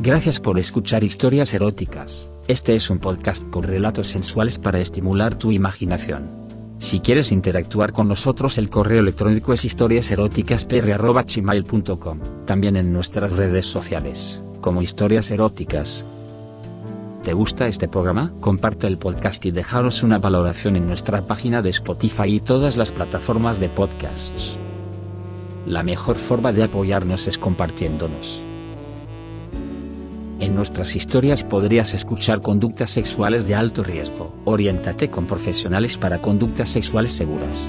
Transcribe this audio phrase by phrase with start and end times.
[0.00, 2.30] Gracias por escuchar historias eróticas.
[2.46, 6.30] Este es un podcast con relatos sensuales para estimular tu imaginación.
[6.78, 14.40] Si quieres interactuar con nosotros el correo electrónico es historiaseroticaspr.gmail.com, también en nuestras redes sociales,
[14.60, 16.06] como historias eróticas.
[17.24, 18.32] ¿Te gusta este programa?
[18.38, 22.92] Comparte el podcast y dejaros una valoración en nuestra página de Spotify y todas las
[22.92, 24.60] plataformas de podcasts.
[25.66, 28.44] La mejor forma de apoyarnos es compartiéndonos.
[30.40, 34.36] En nuestras historias podrías escuchar conductas sexuales de alto riesgo.
[34.44, 37.68] Oriéntate con profesionales para conductas sexuales seguras.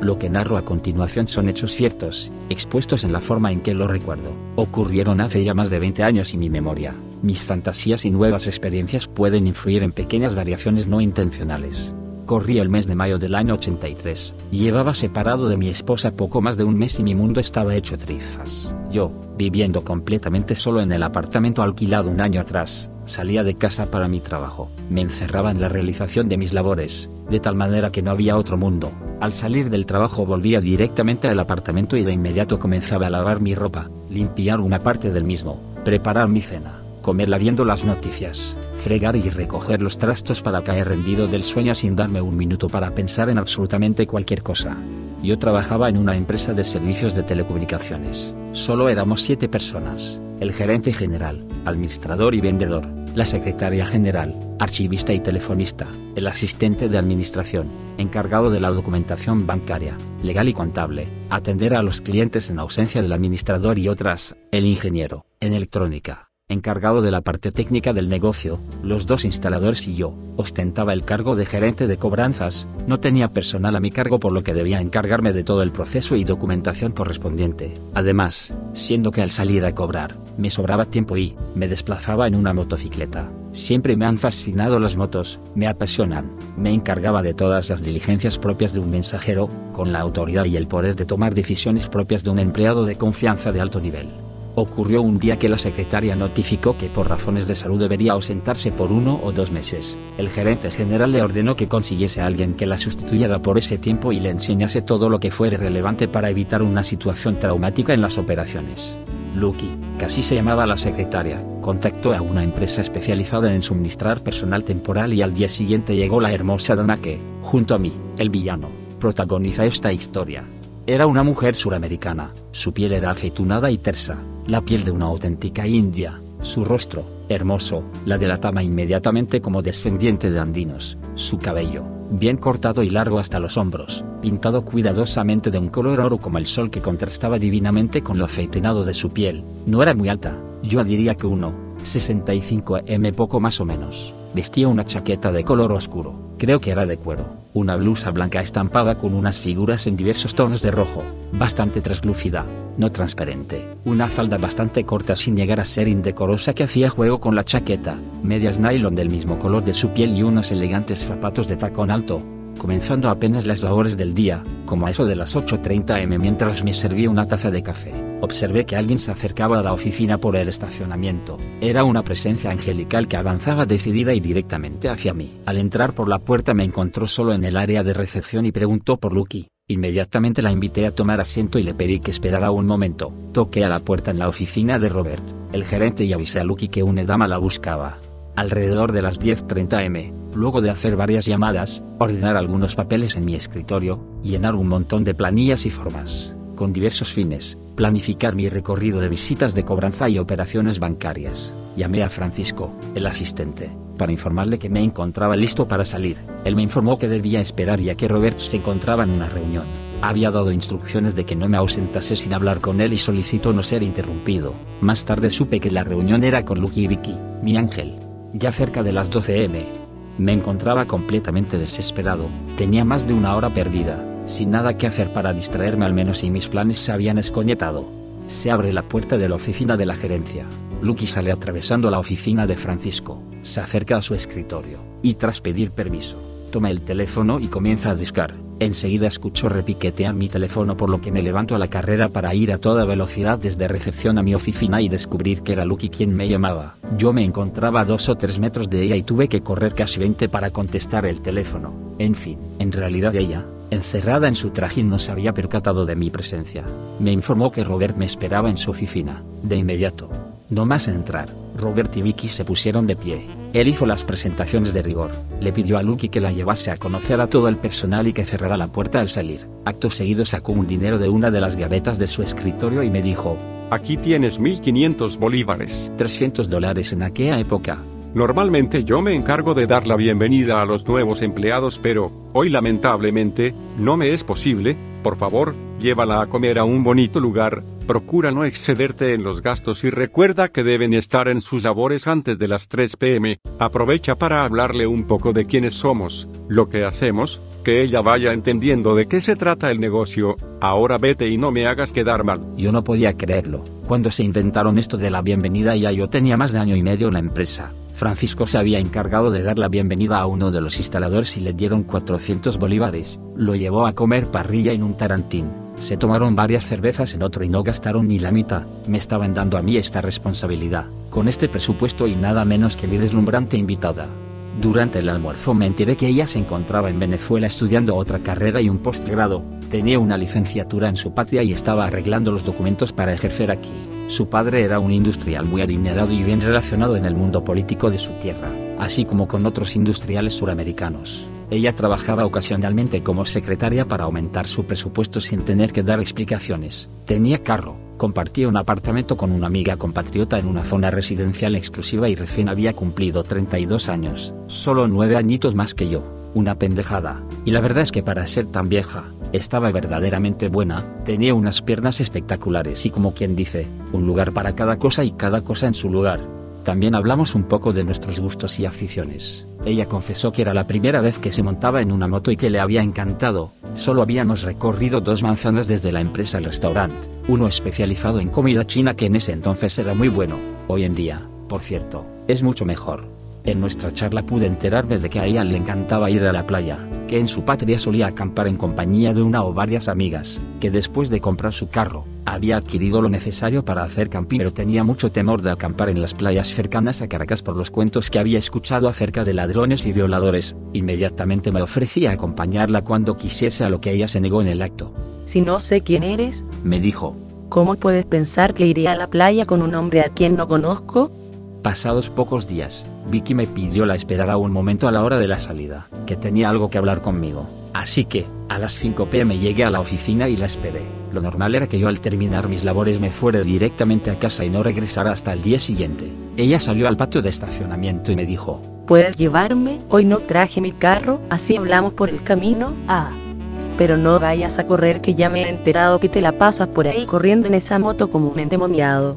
[0.00, 3.88] Lo que narro a continuación son hechos ciertos, expuestos en la forma en que lo
[3.88, 4.30] recuerdo.
[4.54, 9.08] Ocurrieron hace ya más de 20 años y mi memoria, mis fantasías y nuevas experiencias
[9.08, 11.96] pueden influir en pequeñas variaciones no intencionales.
[12.26, 16.56] Corría el mes de mayo del año 83, llevaba separado de mi esposa poco más
[16.56, 18.74] de un mes y mi mundo estaba hecho trizas.
[18.90, 24.08] Yo, viviendo completamente solo en el apartamento alquilado un año atrás, salía de casa para
[24.08, 28.10] mi trabajo, me encerraba en la realización de mis labores, de tal manera que no
[28.10, 28.90] había otro mundo.
[29.20, 33.54] Al salir del trabajo volvía directamente al apartamento y de inmediato comenzaba a lavar mi
[33.54, 39.30] ropa, limpiar una parte del mismo, preparar mi cena, comerla viendo las noticias, fregar y
[39.30, 43.36] recoger los trastos para caer rendido del sueño sin darme un minuto para pensar en
[43.36, 44.76] absolutamente cualquier cosa.
[45.20, 48.32] Yo trabajaba en una empresa de servicios de telecomunicaciones.
[48.52, 55.18] Solo éramos siete personas, el gerente general, administrador y vendedor, la secretaria general, archivista y
[55.18, 57.66] telefonista, el asistente de administración,
[57.98, 63.12] encargado de la documentación bancaria, legal y contable, atender a los clientes en ausencia del
[63.12, 69.04] administrador y otras, el ingeniero, en electrónica, encargado de la parte técnica del negocio, los
[69.06, 73.80] dos instaladores y yo, ostentaba el cargo de gerente de cobranzas, no tenía personal a
[73.80, 77.74] mi cargo por lo que debía encargarme de todo el proceso y documentación correspondiente.
[77.94, 82.54] Además, siendo que al salir a cobrar, me sobraba tiempo y, me desplazaba en una
[82.54, 83.32] motocicleta.
[83.50, 88.72] Siempre me han fascinado las motos, me apasionan, me encargaba de todas las diligencias propias
[88.72, 92.38] de un mensajero, con la autoridad y el poder de tomar decisiones propias de un
[92.38, 94.25] empleado de confianza de alto nivel.
[94.58, 98.90] Ocurrió un día que la secretaria notificó que por razones de salud debería ausentarse por
[98.90, 99.98] uno o dos meses.
[100.16, 104.12] El gerente general le ordenó que consiguiese a alguien que la sustituyera por ese tiempo
[104.12, 108.16] y le enseñase todo lo que fuera relevante para evitar una situación traumática en las
[108.16, 108.96] operaciones.
[109.34, 115.12] Lucky, así se llamaba la secretaria, contactó a una empresa especializada en suministrar personal temporal
[115.12, 119.66] y al día siguiente llegó la hermosa dama que, junto a mí, el villano, protagoniza
[119.66, 120.48] esta historia.
[120.86, 125.66] Era una mujer suramericana, su piel era aceitunada y tersa, la piel de una auténtica
[125.66, 132.82] india, su rostro, hermoso, la delataba inmediatamente como descendiente de andinos, su cabello, bien cortado
[132.82, 136.80] y largo hasta los hombros, pintado cuidadosamente de un color oro como el sol que
[136.80, 141.26] contrastaba divinamente con lo aceitunado de su piel, no era muy alta, yo diría que
[141.26, 141.52] uno,
[141.82, 144.14] 65 m poco más o menos.
[144.36, 147.24] Vestía una chaqueta de color oscuro, creo que era de cuero,
[147.54, 151.02] una blusa blanca estampada con unas figuras en diversos tonos de rojo,
[151.32, 152.44] bastante translúcida,
[152.76, 157.34] no transparente, una falda bastante corta sin llegar a ser indecorosa que hacía juego con
[157.34, 161.56] la chaqueta, medias nylon del mismo color de su piel y unos elegantes zapatos de
[161.56, 162.20] tacón alto,
[162.56, 166.74] comenzando apenas las labores del día, como a eso de las 8.30 m mientras me
[166.74, 167.92] servía una taza de café.
[168.20, 171.38] Observé que alguien se acercaba a la oficina por el estacionamiento.
[171.60, 175.38] Era una presencia angelical que avanzaba decidida y directamente hacia mí.
[175.46, 178.96] Al entrar por la puerta me encontró solo en el área de recepción y preguntó
[178.96, 179.48] por Lucky.
[179.68, 183.12] Inmediatamente la invité a tomar asiento y le pedí que esperara un momento.
[183.32, 186.68] Toqué a la puerta en la oficina de Robert, el gerente y avisé a Lucky
[186.68, 187.98] que una dama la buscaba.
[188.36, 193.34] Alrededor de las 10.30 m, luego de hacer varias llamadas, ordenar algunos papeles en mi
[193.34, 199.08] escritorio, llenar un montón de planillas y formas con diversos fines, planificar mi recorrido de
[199.08, 201.54] visitas de cobranza y operaciones bancarias.
[201.76, 206.16] Llamé a Francisco, el asistente, para informarle que me encontraba listo para salir.
[206.44, 209.66] Él me informó que debía esperar ya que Robert se encontraba en una reunión.
[210.02, 213.62] Había dado instrucciones de que no me ausentase sin hablar con él y solicitó no
[213.62, 214.54] ser interrumpido.
[214.80, 217.98] Más tarde supe que la reunión era con Lucky y Vicky, mi ángel.
[218.32, 219.66] Ya cerca de las 12 m.
[220.18, 225.32] Me encontraba completamente desesperado, tenía más de una hora perdida sin nada que hacer para
[225.32, 227.90] distraerme al menos y mis planes se habían escoñetado.
[228.26, 230.46] Se abre la puerta de la oficina de la gerencia.
[230.82, 235.70] Lucky sale atravesando la oficina de Francisco, se acerca a su escritorio, y tras pedir
[235.70, 236.20] permiso,
[236.50, 238.45] toma el teléfono y comienza a discar.
[238.58, 242.52] Enseguida escucho repiquetear mi teléfono por lo que me levanto a la carrera para ir
[242.52, 246.28] a toda velocidad desde recepción a mi oficina y descubrir que era Lucky quien me
[246.28, 246.76] llamaba.
[246.96, 250.00] Yo me encontraba a dos o tres metros de ella y tuve que correr casi
[250.00, 251.74] 20 para contestar el teléfono.
[251.98, 256.10] En fin, en realidad ella, encerrada en su trajín no se había percatado de mi
[256.10, 256.64] presencia.
[256.98, 260.08] Me informó que Robert me esperaba en su oficina, de inmediato.
[260.48, 263.26] No más entrar, Robert y Vicky se pusieron de pie.
[263.52, 265.10] Él hizo las presentaciones de rigor,
[265.40, 268.24] le pidió a Lucky que la llevase a conocer a todo el personal y que
[268.24, 269.48] cerrara la puerta al salir.
[269.64, 273.02] Acto seguido sacó un dinero de una de las gavetas de su escritorio y me
[273.02, 273.36] dijo,
[273.70, 275.90] Aquí tienes 1500 bolívares.
[275.96, 277.82] 300 dólares en aquella época.
[278.16, 283.54] Normalmente yo me encargo de dar la bienvenida a los nuevos empleados, pero, hoy lamentablemente,
[283.78, 284.74] no me es posible.
[285.02, 289.84] Por favor, llévala a comer a un bonito lugar, procura no excederte en los gastos
[289.84, 293.38] y recuerda que deben estar en sus labores antes de las 3 pm.
[293.58, 298.94] Aprovecha para hablarle un poco de quiénes somos, lo que hacemos, que ella vaya entendiendo
[298.94, 300.36] de qué se trata el negocio.
[300.62, 302.40] Ahora vete y no me hagas quedar mal.
[302.56, 303.62] Yo no podía creerlo.
[303.86, 307.08] Cuando se inventaron esto de la bienvenida ya yo tenía más de año y medio
[307.08, 307.74] en la empresa.
[307.96, 311.54] Francisco se había encargado de dar la bienvenida a uno de los instaladores y le
[311.54, 313.18] dieron 400 bolívares.
[313.34, 315.50] Lo llevó a comer parrilla en un tarantín.
[315.78, 318.66] Se tomaron varias cervezas en otro y no gastaron ni la mitad.
[318.86, 322.98] Me estaban dando a mí esta responsabilidad, con este presupuesto y nada menos que mi
[322.98, 324.08] deslumbrante invitada.
[324.60, 328.68] Durante el almuerzo me enteré que ella se encontraba en Venezuela estudiando otra carrera y
[328.68, 333.50] un postgrado, tenía una licenciatura en su patria y estaba arreglando los documentos para ejercer
[333.50, 333.72] aquí.
[334.08, 337.98] Su padre era un industrial muy adinerado y bien relacionado en el mundo político de
[337.98, 341.28] su tierra, así como con otros industriales suramericanos.
[341.50, 346.88] Ella trabajaba ocasionalmente como secretaria para aumentar su presupuesto sin tener que dar explicaciones.
[347.04, 352.14] Tenía carro, compartía un apartamento con una amiga compatriota en una zona residencial exclusiva y
[352.14, 357.24] recién había cumplido 32 años, solo nueve añitos más que yo, una pendejada.
[357.46, 362.00] Y la verdad es que para ser tan vieja, estaba verdaderamente buena, tenía unas piernas
[362.00, 365.88] espectaculares y como quien dice, un lugar para cada cosa y cada cosa en su
[365.88, 366.20] lugar.
[366.64, 369.46] También hablamos un poco de nuestros gustos y aficiones.
[369.64, 372.50] Ella confesó que era la primera vez que se montaba en una moto y que
[372.50, 373.52] le había encantado.
[373.74, 379.06] Solo habíamos recorrido dos manzanas desde la empresa restaurante, uno especializado en comida china que
[379.06, 380.36] en ese entonces era muy bueno.
[380.66, 383.15] Hoy en día, por cierto, es mucho mejor.
[383.46, 386.80] En nuestra charla pude enterarme de que a ella le encantaba ir a la playa,
[387.06, 391.10] que en su patria solía acampar en compañía de una o varias amigas, que después
[391.10, 395.42] de comprar su carro, había adquirido lo necesario para hacer camping pero tenía mucho temor
[395.42, 399.22] de acampar en las playas cercanas a Caracas por los cuentos que había escuchado acerca
[399.22, 404.20] de ladrones y violadores, inmediatamente me ofrecía acompañarla cuando quisiese a lo que ella se
[404.20, 404.92] negó en el acto.
[405.24, 407.16] Si no sé quién eres, me dijo,
[407.48, 411.12] ¿cómo puedes pensar que iré a la playa con un hombre a quien no conozco?
[411.66, 415.40] Pasados pocos días, Vicky me pidió la esperara un momento a la hora de la
[415.40, 417.48] salida, que tenía algo que hablar conmigo.
[417.74, 420.86] Así que, a las 5 pm llegué a la oficina y la esperé.
[421.12, 424.48] Lo normal era que yo al terminar mis labores me fuera directamente a casa y
[424.48, 426.12] no regresara hasta el día siguiente.
[426.36, 429.80] Ella salió al patio de estacionamiento y me dijo, ¿Puedes llevarme?
[429.88, 432.76] Hoy no traje mi carro, así hablamos por el camino.
[432.86, 433.10] Ah.
[433.76, 436.86] Pero no vayas a correr que ya me he enterado que te la pasas por
[436.86, 439.16] ahí corriendo en esa moto como un endemoniado.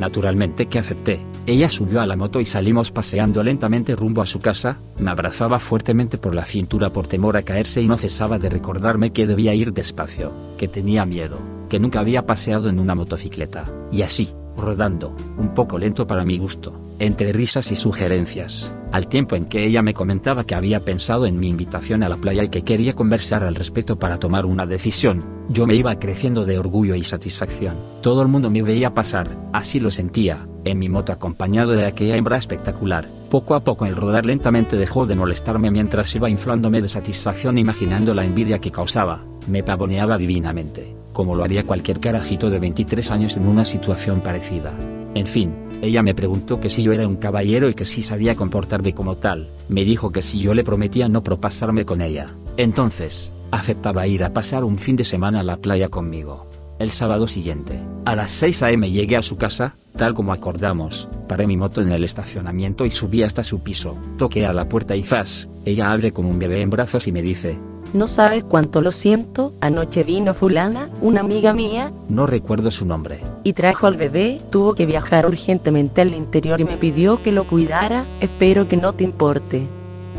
[0.00, 1.20] Naturalmente que acepté.
[1.48, 5.60] Ella subió a la moto y salimos paseando lentamente rumbo a su casa, me abrazaba
[5.60, 9.54] fuertemente por la cintura por temor a caerse y no cesaba de recordarme que debía
[9.54, 11.38] ir despacio, que tenía miedo,
[11.68, 16.36] que nunca había paseado en una motocicleta, y así, rodando, un poco lento para mi
[16.36, 21.26] gusto, entre risas y sugerencias, al tiempo en que ella me comentaba que había pensado
[21.26, 24.66] en mi invitación a la playa y que quería conversar al respecto para tomar una
[24.66, 27.76] decisión, yo me iba creciendo de orgullo y satisfacción.
[28.02, 32.16] Todo el mundo me veía pasar, así lo sentía, en mi moto acompañado de aquella
[32.16, 33.08] hembra espectacular.
[33.30, 38.14] Poco a poco el rodar lentamente dejó de molestarme mientras iba inflándome de satisfacción imaginando
[38.14, 43.36] la envidia que causaba, me pavoneaba divinamente, como lo haría cualquier carajito de 23 años
[43.36, 44.78] en una situación parecida.
[45.14, 48.36] En fin, ella me preguntó que si yo era un caballero y que si sabía
[48.36, 53.32] comportarme como tal, me dijo que si yo le prometía no propasarme con ella, entonces,
[53.50, 56.48] aceptaba ir a pasar un fin de semana a la playa conmigo.
[56.78, 58.90] El sábado siguiente, a las 6 a.m.
[58.90, 63.22] llegué a su casa, tal como acordamos, paré mi moto en el estacionamiento y subí
[63.22, 66.68] hasta su piso, toqué a la puerta y faz, ella abre con un bebé en
[66.68, 67.58] brazos y me dice,
[67.96, 71.92] no sabes cuánto lo siento, anoche vino fulana, una amiga mía.
[72.08, 73.22] No recuerdo su nombre.
[73.42, 77.46] Y trajo al bebé, tuvo que viajar urgentemente al interior y me pidió que lo
[77.46, 79.68] cuidara, espero que no te importe.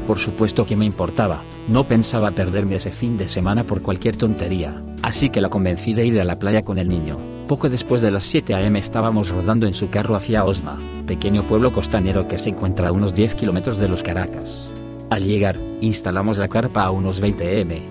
[0.05, 4.81] Por supuesto que me importaba, no pensaba perderme ese fin de semana por cualquier tontería,
[5.01, 7.17] así que la convencí de ir a la playa con el niño.
[7.47, 8.79] Poco después de las 7 a.m.
[8.79, 13.15] estábamos rodando en su carro hacia Osma, pequeño pueblo costanero que se encuentra a unos
[13.15, 14.71] 10 kilómetros de los Caracas.
[15.09, 17.81] Al llegar, instalamos la carpa a unos 20 m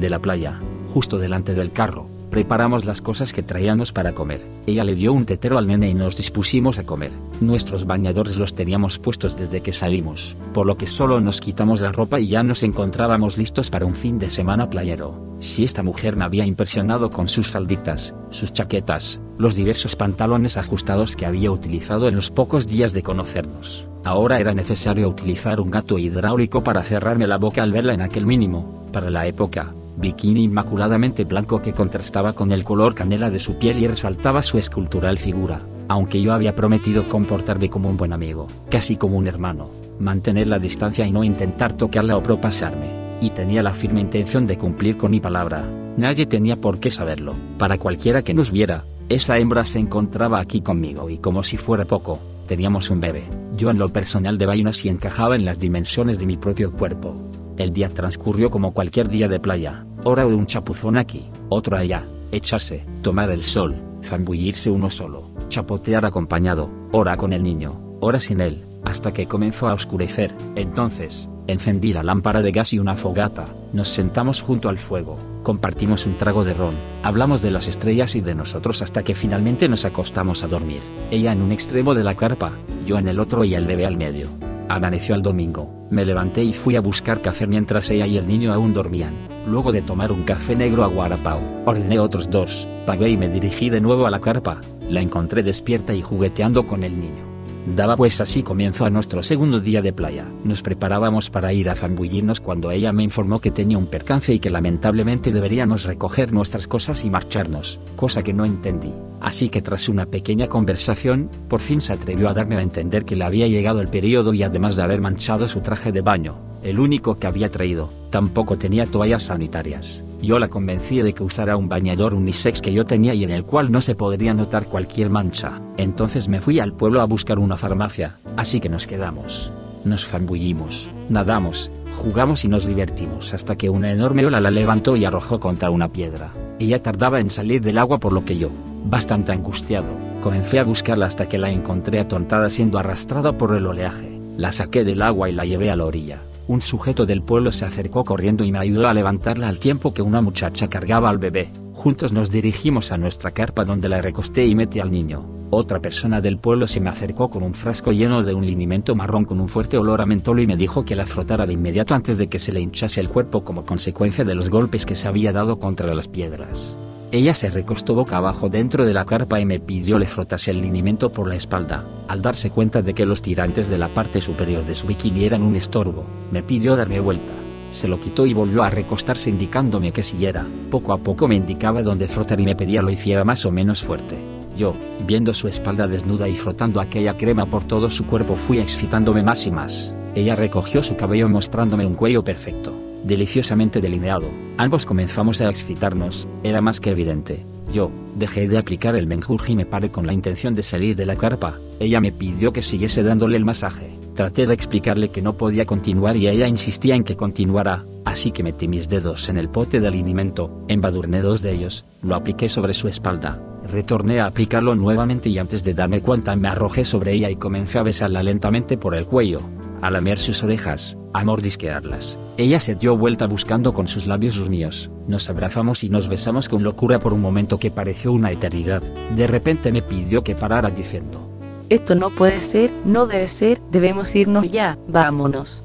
[0.00, 2.08] de la playa, justo delante del carro.
[2.30, 4.44] Preparamos las cosas que traíamos para comer.
[4.66, 7.12] Ella le dio un tetero al nene y nos dispusimos a comer.
[7.40, 11.92] Nuestros bañadores los teníamos puestos desde que salimos, por lo que solo nos quitamos la
[11.92, 15.36] ropa y ya nos encontrábamos listos para un fin de semana playero.
[15.38, 21.14] Si esta mujer me había impresionado con sus falditas, sus chaquetas, los diversos pantalones ajustados
[21.14, 25.98] que había utilizado en los pocos días de conocernos, ahora era necesario utilizar un gato
[25.98, 31.24] hidráulico para cerrarme la boca al verla en aquel mínimo, para la época, bikini inmaculadamente
[31.24, 35.62] blanco que contrastaba con el color canela de su piel y resaltaba su escultural figura,
[35.88, 40.60] aunque yo había prometido comportarme como un buen amigo, casi como un hermano, mantener la
[40.60, 45.10] distancia y no intentar tocarla o propasarme, y tenía la firme intención de cumplir con
[45.10, 49.80] mi palabra, nadie tenía por qué saberlo, para cualquiera que nos viera, esa hembra se
[49.80, 54.38] encontraba aquí conmigo y como si fuera poco, teníamos un bebé, yo en lo personal
[54.38, 58.72] de vainas y encajaba en las dimensiones de mi propio cuerpo, el día transcurrió como
[58.72, 63.76] cualquier día de playa, hora de un chapuzón aquí, otro allá, echarse, tomar el sol,
[64.02, 69.68] zambullirse uno solo, chapotear acompañado, hora con el niño, hora sin él, hasta que comenzó
[69.68, 74.78] a oscurecer, entonces, encendí la lámpara de gas y una fogata, nos sentamos junto al
[74.78, 79.14] fuego, compartimos un trago de ron, hablamos de las estrellas y de nosotros hasta que
[79.14, 82.52] finalmente nos acostamos a dormir, ella en un extremo de la carpa,
[82.84, 84.28] yo en el otro y el bebé al medio.
[84.68, 88.52] Amaneció el domingo, me levanté y fui a buscar café mientras ella y el niño
[88.52, 89.28] aún dormían.
[89.46, 93.70] Luego de tomar un café negro a Guarapao, ordené otros dos, pagué y me dirigí
[93.70, 94.60] de nuevo a la carpa.
[94.88, 97.25] La encontré despierta y jugueteando con el niño.
[97.66, 100.30] Daba pues así comienzo a nuestro segundo día de playa.
[100.44, 104.38] Nos preparábamos para ir a zambullirnos cuando ella me informó que tenía un percance y
[104.38, 108.92] que lamentablemente deberíamos recoger nuestras cosas y marcharnos, cosa que no entendí.
[109.20, 113.16] Así que tras una pequeña conversación, por fin se atrevió a darme a entender que
[113.16, 116.80] le había llegado el periodo y además de haber manchado su traje de baño, el
[116.80, 120.02] único que había traído, tampoco tenía toallas sanitarias.
[120.20, 123.44] Yo la convencí de que usara un bañador unisex que yo tenía y en el
[123.44, 125.60] cual no se podría notar cualquier mancha.
[125.76, 129.52] Entonces me fui al pueblo a buscar una farmacia, así que nos quedamos.
[129.84, 135.04] Nos zambullimos, nadamos, jugamos y nos divertimos hasta que una enorme ola la levantó y
[135.04, 136.32] arrojó contra una piedra.
[136.58, 138.50] Ella tardaba en salir del agua por lo que yo,
[138.86, 139.86] bastante angustiado,
[140.20, 144.18] comencé a buscarla hasta que la encontré atontada siendo arrastrada por el oleaje.
[144.36, 146.22] La saqué del agua y la llevé a la orilla.
[146.48, 150.02] Un sujeto del pueblo se acercó corriendo y me ayudó a levantarla al tiempo que
[150.02, 151.50] una muchacha cargaba al bebé.
[151.72, 155.28] Juntos nos dirigimos a nuestra carpa donde la recosté y metí al niño.
[155.50, 159.24] Otra persona del pueblo se me acercó con un frasco lleno de un linimento marrón
[159.24, 162.16] con un fuerte olor a mentolo y me dijo que la frotara de inmediato antes
[162.16, 165.32] de que se le hinchase el cuerpo como consecuencia de los golpes que se había
[165.32, 166.76] dado contra las piedras.
[167.12, 170.60] Ella se recostó boca abajo dentro de la carpa y me pidió le frotase el
[170.60, 171.84] linimento por la espalda.
[172.08, 175.42] Al darse cuenta de que los tirantes de la parte superior de su bikini eran
[175.42, 177.32] un estorbo, me pidió darme vuelta.
[177.70, 180.48] Se lo quitó y volvió a recostarse indicándome que siguiera.
[180.68, 183.82] Poco a poco me indicaba dónde frotar y me pedía lo hiciera más o menos
[183.82, 184.18] fuerte.
[184.56, 184.74] Yo,
[185.06, 189.46] viendo su espalda desnuda y frotando aquella crema por todo su cuerpo, fui excitándome más
[189.46, 189.94] y más.
[190.16, 194.26] Ella recogió su cabello mostrándome un cuello perfecto deliciosamente delineado.
[194.58, 197.46] Ambos comenzamos a excitarnos, era más que evidente.
[197.72, 201.06] Yo, dejé de aplicar el menjurje y me paré con la intención de salir de
[201.06, 201.58] la carpa.
[201.80, 203.98] Ella me pidió que siguiese dándole el masaje.
[204.14, 208.42] Traté de explicarle que no podía continuar y ella insistía en que continuara, así que
[208.42, 212.72] metí mis dedos en el pote de alimento, embadurné dos de ellos, lo apliqué sobre
[212.72, 217.28] su espalda, retorné a aplicarlo nuevamente y antes de darme cuenta me arrojé sobre ella
[217.28, 219.42] y comencé a besarla lentamente por el cuello
[219.82, 222.18] a lamer sus orejas, a mordisquearlas.
[222.36, 224.90] Ella se dio vuelta buscando con sus labios los míos.
[225.06, 228.82] Nos abrazamos y nos besamos con locura por un momento que pareció una eternidad.
[229.14, 231.30] De repente me pidió que parara diciendo,
[231.68, 235.62] Esto no puede ser, no debe ser, debemos irnos ya, vámonos.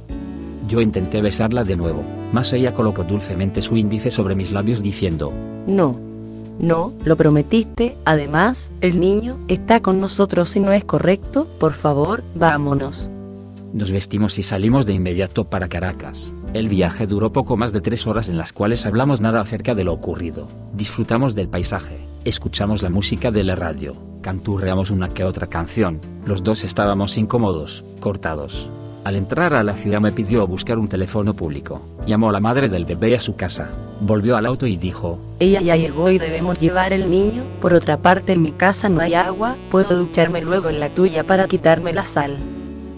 [0.68, 5.34] Yo intenté besarla de nuevo, mas ella colocó dulcemente su índice sobre mis labios diciendo,
[5.68, 6.00] No.
[6.60, 12.24] No, lo prometiste, además, el niño está con nosotros y no es correcto, por favor,
[12.36, 13.10] vámonos.
[13.74, 16.34] Nos vestimos y salimos de inmediato para Caracas.
[16.54, 19.86] El viaje duró poco más de tres horas en las cuales hablamos nada acerca de
[19.86, 20.50] lo ocurrido.
[20.74, 26.44] Disfrutamos del paisaje, escuchamos la música de la radio, canturreamos una que otra canción, los
[26.44, 28.70] dos estábamos incómodos, cortados.
[29.06, 31.82] Al entrar a la ciudad me pidió buscar un teléfono público.
[32.06, 33.72] Llamó a la madre del bebé a su casa.
[34.02, 37.44] Volvió al auto y dijo, Ella ya llegó y debemos llevar el niño.
[37.62, 41.24] Por otra parte en mi casa no hay agua, puedo ducharme luego en la tuya
[41.24, 42.38] para quitarme la sal.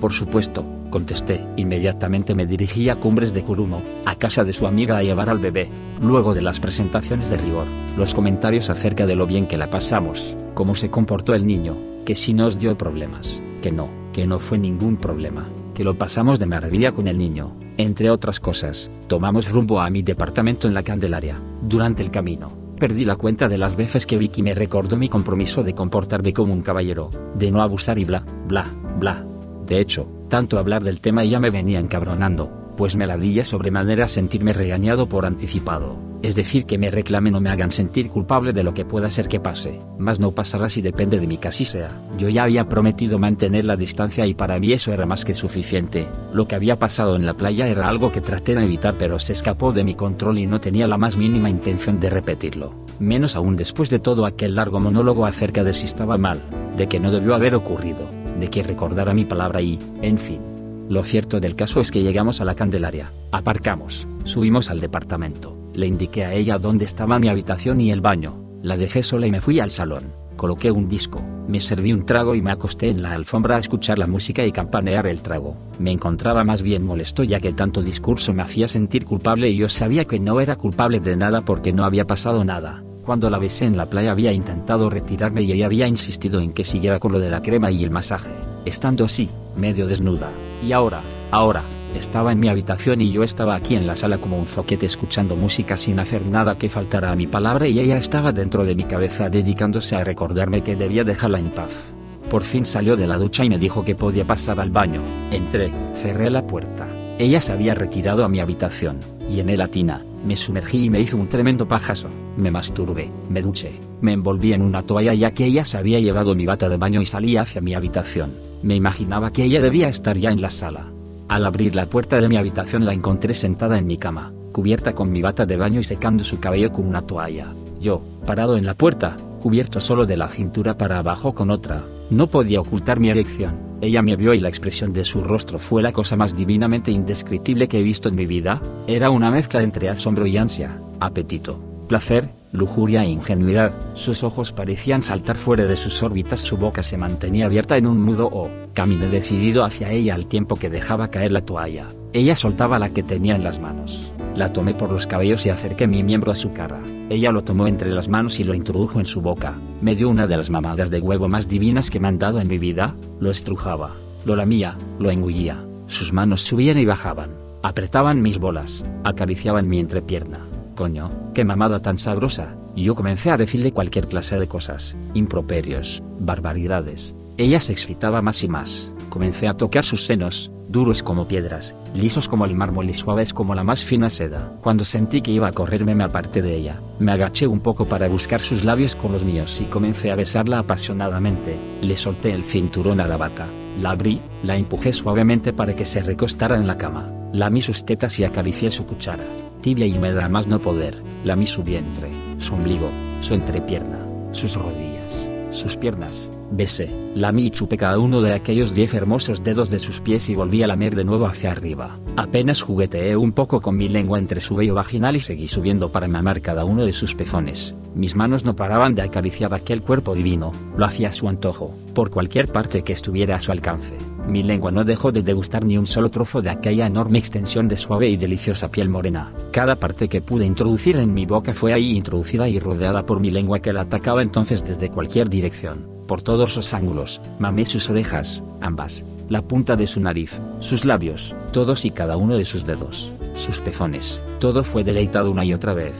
[0.04, 1.48] Por supuesto, contesté.
[1.56, 5.40] Inmediatamente me dirigí a Cumbres de Curumo, a casa de su amiga a llevar al
[5.40, 5.70] bebé.
[6.02, 10.36] Luego de las presentaciones de rigor, los comentarios acerca de lo bien que la pasamos,
[10.56, 14.58] cómo se comportó el niño, que si nos dio problemas, que no, que no fue
[14.58, 19.80] ningún problema, que lo pasamos de maravilla con el niño, entre otras cosas, tomamos rumbo
[19.80, 21.42] a mi departamento en la Candelaria.
[21.62, 25.64] Durante el camino, Perdí la cuenta de las veces que Vicky me recordó mi compromiso
[25.64, 28.66] de comportarme como un caballero, de no abusar y bla, bla,
[29.00, 29.26] bla.
[29.66, 34.54] De hecho, tanto hablar del tema ya me venía encabronando, pues me ladilla sobremanera sentirme
[34.54, 38.74] regañado por anticipado, es decir que me reclamen o me hagan sentir culpable de lo
[38.74, 42.02] que pueda ser que pase, mas no pasará si depende de mí que sea.
[42.18, 46.08] Yo ya había prometido mantener la distancia y para mí eso era más que suficiente,
[46.34, 49.34] lo que había pasado en la playa era algo que traté de evitar pero se
[49.34, 53.56] escapó de mi control y no tenía la más mínima intención de repetirlo, menos aún
[53.56, 56.42] después de todo aquel largo monólogo acerca de si estaba mal,
[56.76, 60.54] de que no debió haber ocurrido, de que recordara mi palabra y, en fin
[60.90, 65.88] lo cierto del caso es que llegamos a la Candelaria, aparcamos, subimos al departamento, le
[65.88, 69.40] indiqué a ella dónde estaba mi habitación y el baño, la dejé sola y me
[69.40, 73.14] fui al salón, coloqué un disco, me serví un trago y me acosté en la
[73.14, 75.58] alfombra a escuchar la música y campanear el trago.
[75.80, 79.70] Me encontraba más bien molesto ya que tanto discurso me hacía sentir culpable y yo
[79.70, 82.84] sabía que no era culpable de nada porque no había pasado nada.
[83.06, 86.64] Cuando la besé en la playa había intentado retirarme y ella había insistido en que
[86.64, 88.32] siguiera con lo de la crema y el masaje,
[88.64, 90.32] estando así, medio desnuda.
[90.62, 94.40] Y ahora, ahora, estaba en mi habitación y yo estaba aquí en la sala como
[94.40, 98.32] un zoquete escuchando música sin hacer nada que faltara a mi palabra y ella estaba
[98.32, 101.74] dentro de mi cabeza dedicándose a recordarme que debía dejarla en paz.
[102.30, 105.02] Por fin salió de la ducha y me dijo que podía pasar al baño.
[105.30, 107.03] Entré, cerré la puerta.
[107.20, 111.00] Ella se había retirado a mi habitación, y en la tina, me sumergí y me
[111.00, 112.10] hizo un tremendo pajazo.
[112.38, 116.36] Me masturbé, me duché, me envolví en una toalla ya que ella se había llevado
[116.36, 118.34] mi bata de baño y salí hacia mi habitación.
[118.64, 120.92] Me imaginaba que ella debía estar ya en la sala.
[121.28, 125.12] Al abrir la puerta de mi habitación la encontré sentada en mi cama, cubierta con
[125.12, 127.54] mi bata de baño y secando su cabello con una toalla.
[127.80, 132.28] Yo, parado en la puerta, cubierto solo de la cintura para abajo con otra, no
[132.28, 133.74] podía ocultar mi erección.
[133.82, 137.68] Ella me vio y la expresión de su rostro fue la cosa más divinamente indescriptible
[137.68, 142.30] que he visto en mi vida, era una mezcla entre asombro y ansia, apetito, placer,
[142.54, 147.48] lujuria e ingenuidad, sus ojos parecían saltar fuera de sus órbitas, su boca se mantenía
[147.48, 151.42] abierta en un mudo o, caminé decidido hacia ella al tiempo que dejaba caer la
[151.42, 151.88] toalla.
[152.14, 154.14] Ella soltaba la que tenía en las manos.
[154.36, 156.80] La tomé por los cabellos y acerqué mi miembro a su cara.
[157.14, 159.62] Ella lo tomó entre las manos y lo introdujo en su boca.
[159.82, 162.48] Me dio una de las mamadas de huevo más divinas que me han dado en
[162.48, 163.92] mi vida, lo estrujaba,
[164.26, 165.64] lo lamía, lo engullía.
[165.86, 172.00] Sus manos subían y bajaban, apretaban mis bolas, acariciaban mi entrepierna Coño, qué mamada tan
[172.00, 172.56] sabrosa.
[172.76, 177.16] Yo comencé a decirle cualquier clase de cosas, improperios, barbaridades.
[177.38, 178.92] Ella se excitaba más y más.
[179.10, 183.54] Comencé a tocar sus senos, duros como piedras, lisos como el mármol y suaves como
[183.54, 184.58] la más fina seda.
[184.62, 188.08] Cuando sentí que iba a correrme me aparté de ella, me agaché un poco para
[188.08, 191.60] buscar sus labios con los míos y comencé a besarla apasionadamente.
[191.82, 196.02] Le solté el cinturón a la bata, la abrí, la empujé suavemente para que se
[196.02, 199.28] recostara en la cama, lamí sus tetas y acaricié su cuchara.
[199.62, 202.10] Tibia y húmeda más no poder, lamí su vientre,
[202.40, 204.00] su ombligo, su entrepierna,
[204.32, 209.70] sus rodillas, sus piernas, besé, lamí y chupé cada uno de aquellos diez hermosos dedos
[209.70, 212.00] de sus pies y volví a lamer de nuevo hacia arriba.
[212.16, 216.08] Apenas jugueteé un poco con mi lengua entre su vello vaginal y seguí subiendo para
[216.08, 217.76] mamar cada uno de sus pezones.
[217.96, 222.12] Mis manos no paraban de acariciar aquel cuerpo divino, lo hacía a su antojo, por
[222.12, 223.96] cualquier parte que estuviera a su alcance.
[224.28, 227.76] Mi lengua no dejó de degustar ni un solo trozo de aquella enorme extensión de
[227.76, 229.34] suave y deliciosa piel morena.
[229.52, 233.32] Cada parte que pude introducir en mi boca fue ahí introducida y rodeada por mi
[233.32, 237.22] lengua que la atacaba entonces desde cualquier dirección, por todos los ángulos.
[237.38, 242.38] Mamé sus orejas, ambas, la punta de su nariz, sus labios, todos y cada uno
[242.38, 244.22] de sus dedos, sus pezones.
[244.40, 245.94] Todo fue deleitado una y otra vez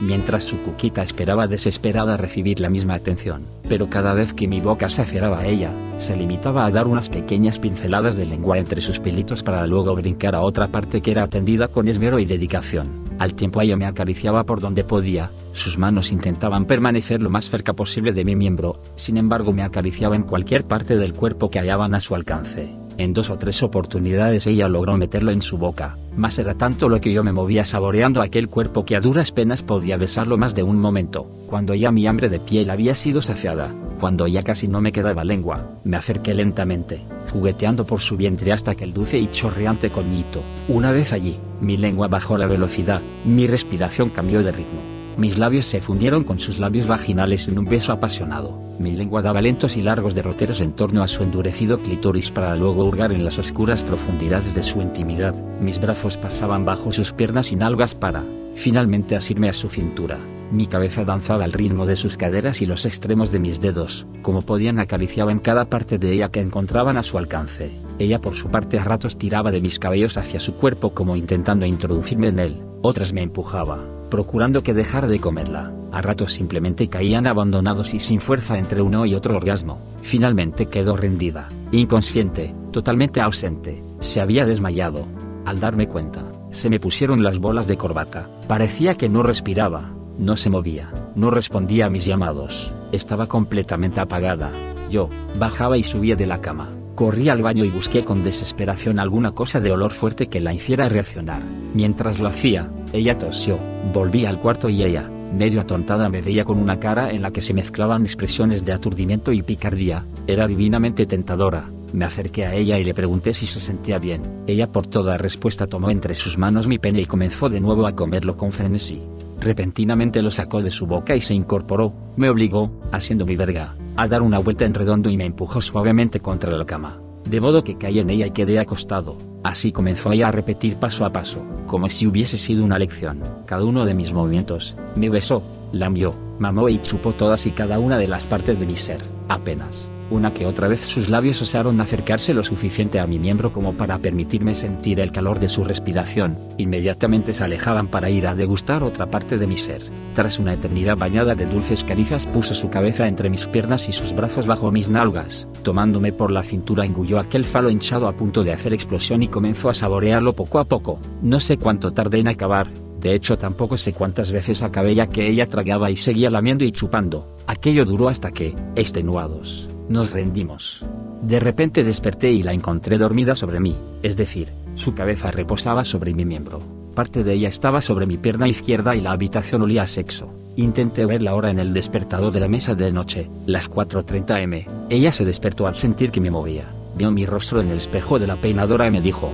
[0.00, 4.88] mientras su cuquita esperaba desesperada recibir la misma atención, pero cada vez que mi boca
[4.88, 9.00] se acercaba a ella, se limitaba a dar unas pequeñas pinceladas de lengua entre sus
[9.00, 13.04] pelitos para luego brincar a otra parte que era atendida con esmero y dedicación.
[13.18, 17.72] Al tiempo ella me acariciaba por donde podía, sus manos intentaban permanecer lo más cerca
[17.72, 21.94] posible de mi miembro, sin embargo me acariciaba en cualquier parte del cuerpo que hallaban
[21.94, 22.83] a su alcance.
[22.96, 27.00] En dos o tres oportunidades ella logró meterlo en su boca, mas era tanto lo
[27.00, 30.62] que yo me movía saboreando aquel cuerpo que a duras penas podía besarlo más de
[30.62, 34.80] un momento, cuando ya mi hambre de piel había sido saciada, cuando ya casi no
[34.80, 37.02] me quedaba lengua, me acerqué lentamente,
[37.32, 40.42] jugueteando por su vientre hasta que el dulce y chorreante coñito.
[40.68, 45.66] Una vez allí, mi lengua bajó la velocidad, mi respiración cambió de ritmo mis labios
[45.66, 48.60] se fundieron con sus labios vaginales en un beso apasionado.
[48.78, 52.84] Mi lengua daba lentos y largos derroteros en torno a su endurecido clítoris para luego
[52.84, 55.34] hurgar en las oscuras profundidades de su intimidad.
[55.60, 58.24] Mis brazos pasaban bajo sus piernas y nalgas para,
[58.56, 60.18] finalmente, asirme a su cintura.
[60.50, 64.42] Mi cabeza danzaba al ritmo de sus caderas y los extremos de mis dedos, como
[64.42, 67.78] podían acariciaba en cada parte de ella que encontraban a su alcance.
[68.00, 71.64] Ella por su parte a ratos tiraba de mis cabellos hacia su cuerpo como intentando
[71.64, 75.72] introducirme en él, otras me empujaba procurando que dejara de comerla.
[75.92, 79.80] A ratos simplemente caían abandonados y sin fuerza entre uno y otro orgasmo.
[80.02, 83.82] Finalmente quedó rendida, inconsciente, totalmente ausente.
[84.00, 85.06] Se había desmayado.
[85.44, 88.30] Al darme cuenta, se me pusieron las bolas de corbata.
[88.48, 92.72] Parecía que no respiraba, no se movía, no respondía a mis llamados.
[92.92, 94.52] Estaba completamente apagada.
[94.90, 96.70] Yo, bajaba y subía de la cama.
[96.94, 100.88] Corrí al baño y busqué con desesperación alguna cosa de olor fuerte que la hiciera
[100.88, 101.42] reaccionar.
[101.74, 103.58] Mientras lo hacía, ella tosió.
[103.92, 107.40] Volví al cuarto y ella, medio atontada, me veía con una cara en la que
[107.40, 110.06] se mezclaban expresiones de aturdimiento y picardía.
[110.28, 111.68] Era divinamente tentadora.
[111.92, 114.44] Me acerqué a ella y le pregunté si se sentía bien.
[114.46, 117.96] Ella por toda respuesta tomó entre sus manos mi pene y comenzó de nuevo a
[117.96, 119.02] comerlo con frenesí.
[119.40, 124.06] Repentinamente lo sacó de su boca y se incorporó, me obligó, haciendo mi verga, a
[124.06, 127.03] dar una vuelta en redondo y me empujó suavemente contra la cama.
[127.28, 129.16] De modo que caí en ella y quedé acostado.
[129.42, 133.22] Así comenzó ella a repetir paso a paso, como si hubiese sido una lección.
[133.46, 137.98] Cada uno de mis movimientos, me besó, lamió, mamó y chupó todas y cada una
[137.98, 139.90] de las partes de mi ser, apenas.
[140.10, 143.98] Una que otra vez sus labios osaron acercarse lo suficiente a mi miembro como para
[143.98, 149.10] permitirme sentir el calor de su respiración, inmediatamente se alejaban para ir a degustar otra
[149.10, 149.82] parte de mi ser.
[150.12, 154.14] Tras una eternidad bañada de dulces caricias puso su cabeza entre mis piernas y sus
[154.14, 158.52] brazos bajo mis nalgas, tomándome por la cintura engulló aquel falo hinchado a punto de
[158.52, 161.00] hacer explosión y comenzó a saborearlo poco a poco.
[161.22, 162.68] No sé cuánto tardé en acabar,
[163.00, 166.72] de hecho tampoco sé cuántas veces acabé ya que ella tragaba y seguía lamiendo y
[166.72, 167.36] chupando.
[167.46, 170.84] Aquello duró hasta que, extenuados, nos rendimos.
[171.22, 176.14] De repente desperté y la encontré dormida sobre mí, es decir, su cabeza reposaba sobre
[176.14, 176.60] mi miembro.
[176.94, 180.32] Parte de ella estaba sobre mi pierna izquierda y la habitación olía a sexo.
[180.56, 184.66] Intenté ver la hora en el despertador de la mesa de noche, las 4.30 m.
[184.90, 186.72] Ella se despertó al sentir que me movía.
[186.96, 189.32] Vio mi rostro en el espejo de la peinadora y me dijo,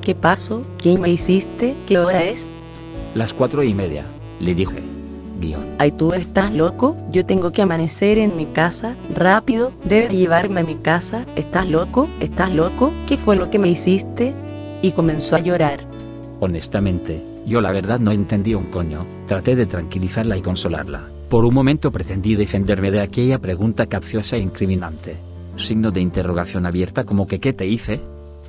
[0.00, 0.62] ¿Qué pasó?
[0.78, 1.76] ¿Quién me hiciste?
[1.86, 2.48] ¿Qué hora es?
[3.14, 4.06] Las cuatro y media,
[4.40, 4.91] le dije.
[5.78, 10.64] Ay, tú estás loco, yo tengo que amanecer en mi casa, rápido, debes llevarme a
[10.64, 12.08] mi casa, ¿estás loco?
[12.20, 12.92] ¿Estás loco?
[13.06, 14.34] ¿Qué fue lo que me hiciste?
[14.82, 15.86] Y comenzó a llorar.
[16.40, 21.08] Honestamente, yo la verdad no entendí un coño, traté de tranquilizarla y consolarla.
[21.28, 25.16] Por un momento pretendí defenderme de aquella pregunta capciosa e incriminante.
[25.56, 28.00] Signo de interrogación abierta como que ¿qué te hice?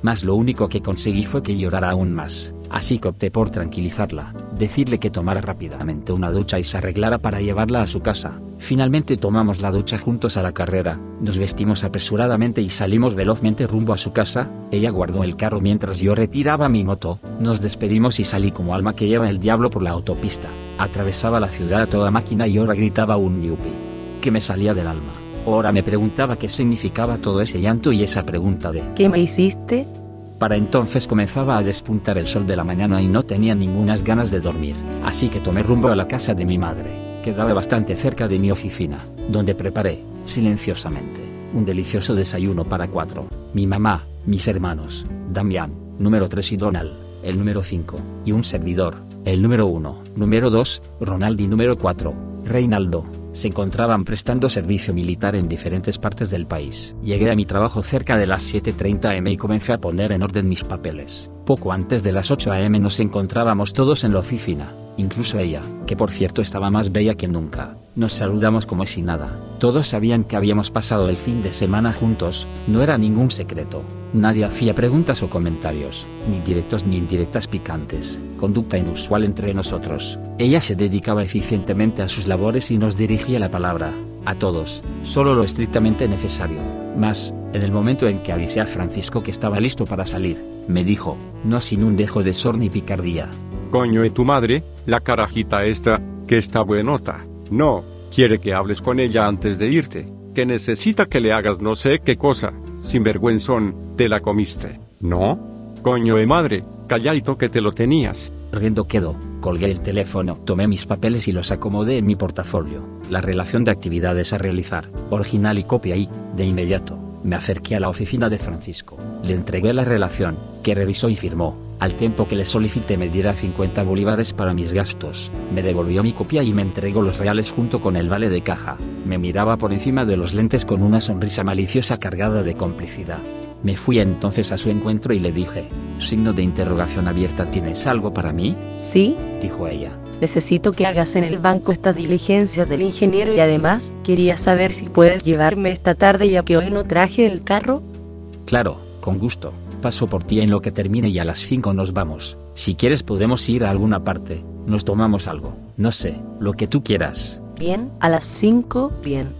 [0.02, 4.34] Mas lo único que conseguí fue que llorara aún más, así que opté por tranquilizarla,
[4.58, 8.40] decirle que tomara rápidamente una ducha y se arreglara para llevarla a su casa.
[8.58, 13.92] Finalmente tomamos la ducha juntos a la carrera, nos vestimos apresuradamente y salimos velozmente rumbo
[13.92, 18.24] a su casa, ella guardó el carro mientras yo retiraba mi moto, nos despedimos y
[18.24, 22.10] salí como alma que lleva el diablo por la autopista, atravesaba la ciudad a toda
[22.10, 23.70] máquina y ahora gritaba un yupi,
[24.20, 25.12] que me salía del alma.
[25.46, 29.86] Ahora me preguntaba qué significaba todo ese llanto y esa pregunta de ¿Qué me hiciste?
[30.38, 34.30] Para entonces comenzaba a despuntar el sol de la mañana y no tenía ningunas ganas
[34.30, 37.20] de dormir, así que tomé rumbo a la casa de mi madre.
[37.22, 38.98] Quedaba bastante cerca de mi oficina,
[39.30, 41.22] donde preparé, silenciosamente,
[41.54, 43.28] un delicioso desayuno para cuatro.
[43.54, 46.92] Mi mamá, mis hermanos, Damián, número 3 y Donald,
[47.22, 52.12] el número 5, y un servidor, el número 1, número 2, Ronald y número 4,
[52.44, 56.96] Reinaldo se encontraban prestando servicio militar en diferentes partes del país.
[57.02, 60.48] Llegué a mi trabajo cerca de las 7.30 am y comencé a poner en orden
[60.48, 61.30] mis papeles.
[61.44, 65.96] Poco antes de las 8 am nos encontrábamos todos en la oficina, incluso ella, que
[65.96, 67.76] por cierto estaba más bella que nunca.
[67.96, 69.38] Nos saludamos como si nada.
[69.58, 73.82] Todos sabían que habíamos pasado el fin de semana juntos, no era ningún secreto.
[74.12, 80.18] Nadie hacía preguntas o comentarios, ni directos ni indirectas picantes, conducta inusual entre nosotros.
[80.38, 85.34] Ella se dedicaba eficientemente a sus labores y nos dirigía la palabra, a todos, solo
[85.34, 86.60] lo estrictamente necesario.
[86.96, 90.84] Mas, en el momento en que avisé a Francisco que estaba listo para salir, me
[90.84, 93.28] dijo, no sin un dejo de sor ni picardía.
[93.74, 97.26] Coño y tu madre, la carajita esta, que está buenota.
[97.50, 97.82] No,
[98.14, 101.98] quiere que hables con ella antes de irte, que necesita que le hagas no sé
[101.98, 102.52] qué cosa.
[102.82, 104.78] Sinvergüenzón, te la comiste.
[105.00, 105.74] ¿No?
[105.82, 108.32] Coño de madre, calladito que te lo tenías.
[108.52, 112.88] Riendo quedó, colgué el teléfono, tomé mis papeles y los acomodé en mi portafolio.
[113.10, 117.80] La relación de actividades a realizar, original y copia y, de inmediato, me acerqué a
[117.80, 118.96] la oficina de Francisco.
[119.22, 121.58] Le entregué la relación, que revisó y firmó.
[121.80, 126.12] Al tiempo que le solicité me diera 50 bolívares para mis gastos, me devolvió mi
[126.12, 128.76] copia y me entregó los reales junto con el vale de caja.
[129.04, 133.18] Me miraba por encima de los lentes con una sonrisa maliciosa cargada de complicidad.
[133.62, 138.12] Me fui entonces a su encuentro y le dije, signo de interrogación abierta, ¿tienes algo
[138.12, 138.56] para mí?
[138.76, 139.98] Sí, dijo ella.
[140.24, 144.88] Necesito que hagas en el banco estas diligencias del ingeniero y además, quería saber si
[144.88, 147.82] puedes llevarme esta tarde ya que hoy no traje el carro.
[148.46, 151.92] Claro, con gusto paso por ti en lo que termine y a las 5 nos
[151.92, 152.38] vamos.
[152.54, 156.82] Si quieres podemos ir a alguna parte, nos tomamos algo, no sé, lo que tú
[156.82, 157.42] quieras.
[157.58, 159.34] Bien, a las 5, bien.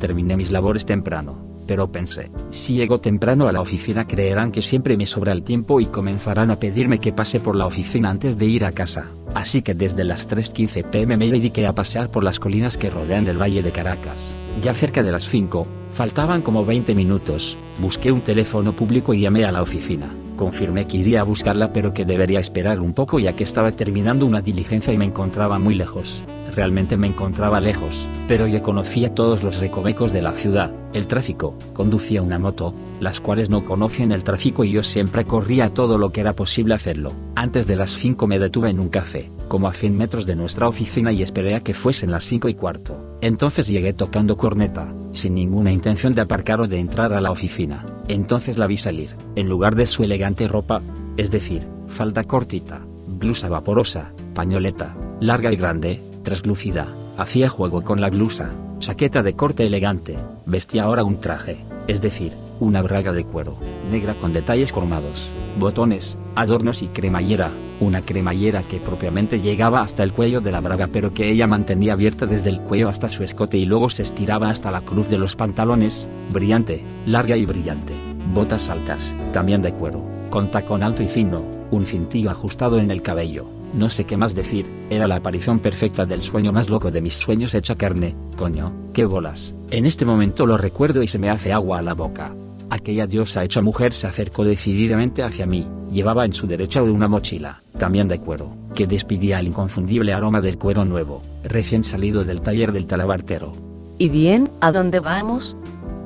[0.00, 4.96] Terminé mis labores temprano, pero pensé, si llego temprano a la oficina creerán que siempre
[4.96, 8.46] me sobra el tiempo y comenzarán a pedirme que pase por la oficina antes de
[8.46, 9.10] ir a casa.
[9.34, 13.26] Así que desde las 3.15 pm me dediqué a pasear por las colinas que rodean
[13.26, 14.36] el Valle de Caracas.
[14.60, 19.44] Ya cerca de las 5, faltaban como 20 minutos, busqué un teléfono público y llamé
[19.44, 20.14] a la oficina.
[20.36, 24.26] Confirmé que iría a buscarla pero que debería esperar un poco ya que estaba terminando
[24.26, 26.24] una diligencia y me encontraba muy lejos.
[26.54, 31.58] Realmente me encontraba lejos, pero ya conocía todos los recovecos de la ciudad, el tráfico,
[31.72, 36.12] conducía una moto, las cuales no conocían el tráfico y yo siempre corría todo lo
[36.12, 37.12] que era posible hacerlo.
[37.34, 40.68] Antes de las 5 me detuve en un café, como a 100 metros de nuestra
[40.68, 43.18] oficina y esperé a que fuesen las 5 y cuarto.
[43.20, 47.84] Entonces llegué tocando corneta, sin ninguna intención de aparcar o de entrar a la oficina.
[48.06, 50.82] Entonces la vi salir, en lugar de su elegante ropa,
[51.16, 58.10] es decir, falda cortita, blusa vaporosa, pañoleta, larga y grande, traslúcida, hacía juego con la
[58.10, 63.56] blusa, chaqueta de corte elegante, vestía ahora un traje, es decir, una braga de cuero,
[63.90, 70.12] negra con detalles cromados, botones, adornos y cremallera, una cremallera que propiamente llegaba hasta el
[70.12, 73.56] cuello de la braga pero que ella mantenía abierta desde el cuello hasta su escote
[73.56, 77.94] y luego se estiraba hasta la cruz de los pantalones, brillante, larga y brillante,
[78.32, 83.02] botas altas, también de cuero, con tacón alto y fino, un cintillo ajustado en el
[83.02, 87.00] cabello, no sé qué más decir, era la aparición perfecta del sueño más loco de
[87.00, 89.54] mis sueños hecha carne, coño, qué bolas.
[89.70, 92.34] En este momento lo recuerdo y se me hace agua a la boca.
[92.70, 97.62] Aquella diosa hecha mujer se acercó decididamente hacia mí, llevaba en su derecha una mochila,
[97.78, 102.72] también de cuero, que despidía el inconfundible aroma del cuero nuevo, recién salido del taller
[102.72, 103.52] del talabartero.
[103.98, 105.56] ¿Y bien, a dónde vamos?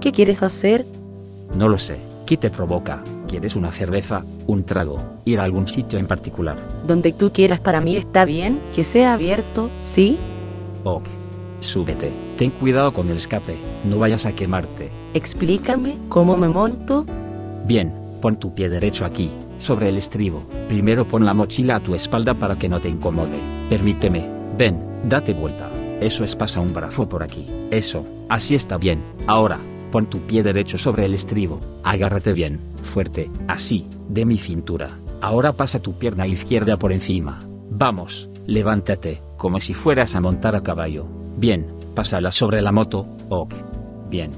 [0.00, 0.86] ¿Qué quieres hacer?
[1.54, 3.02] No lo sé, ¿qué te provoca?
[3.28, 6.56] ¿Quieres una cerveza, un trago, ir a algún sitio en particular?
[6.86, 10.18] Donde tú quieras para mí está bien, que sea abierto, ¿sí?
[10.84, 11.04] Ok.
[11.60, 14.90] Súbete, ten cuidado con el escape, no vayas a quemarte.
[15.12, 17.04] Explícame cómo me monto.
[17.66, 20.44] Bien, pon tu pie derecho aquí, sobre el estribo.
[20.68, 23.40] Primero pon la mochila a tu espalda para que no te incomode.
[23.68, 25.70] Permíteme, ven, date vuelta.
[26.00, 27.46] Eso es pasa un brazo por aquí.
[27.70, 29.02] Eso, así está bien.
[29.26, 29.58] Ahora,
[29.90, 31.60] pon tu pie derecho sobre el estribo.
[31.82, 34.98] Agárrate bien, fuerte, así, de mi cintura.
[35.20, 37.40] Ahora pasa tu pierna izquierda por encima.
[37.70, 41.06] Vamos, levántate, como si fueras a montar a caballo.
[41.36, 43.54] Bien, pásala sobre la moto, ok.
[44.10, 44.30] Bien.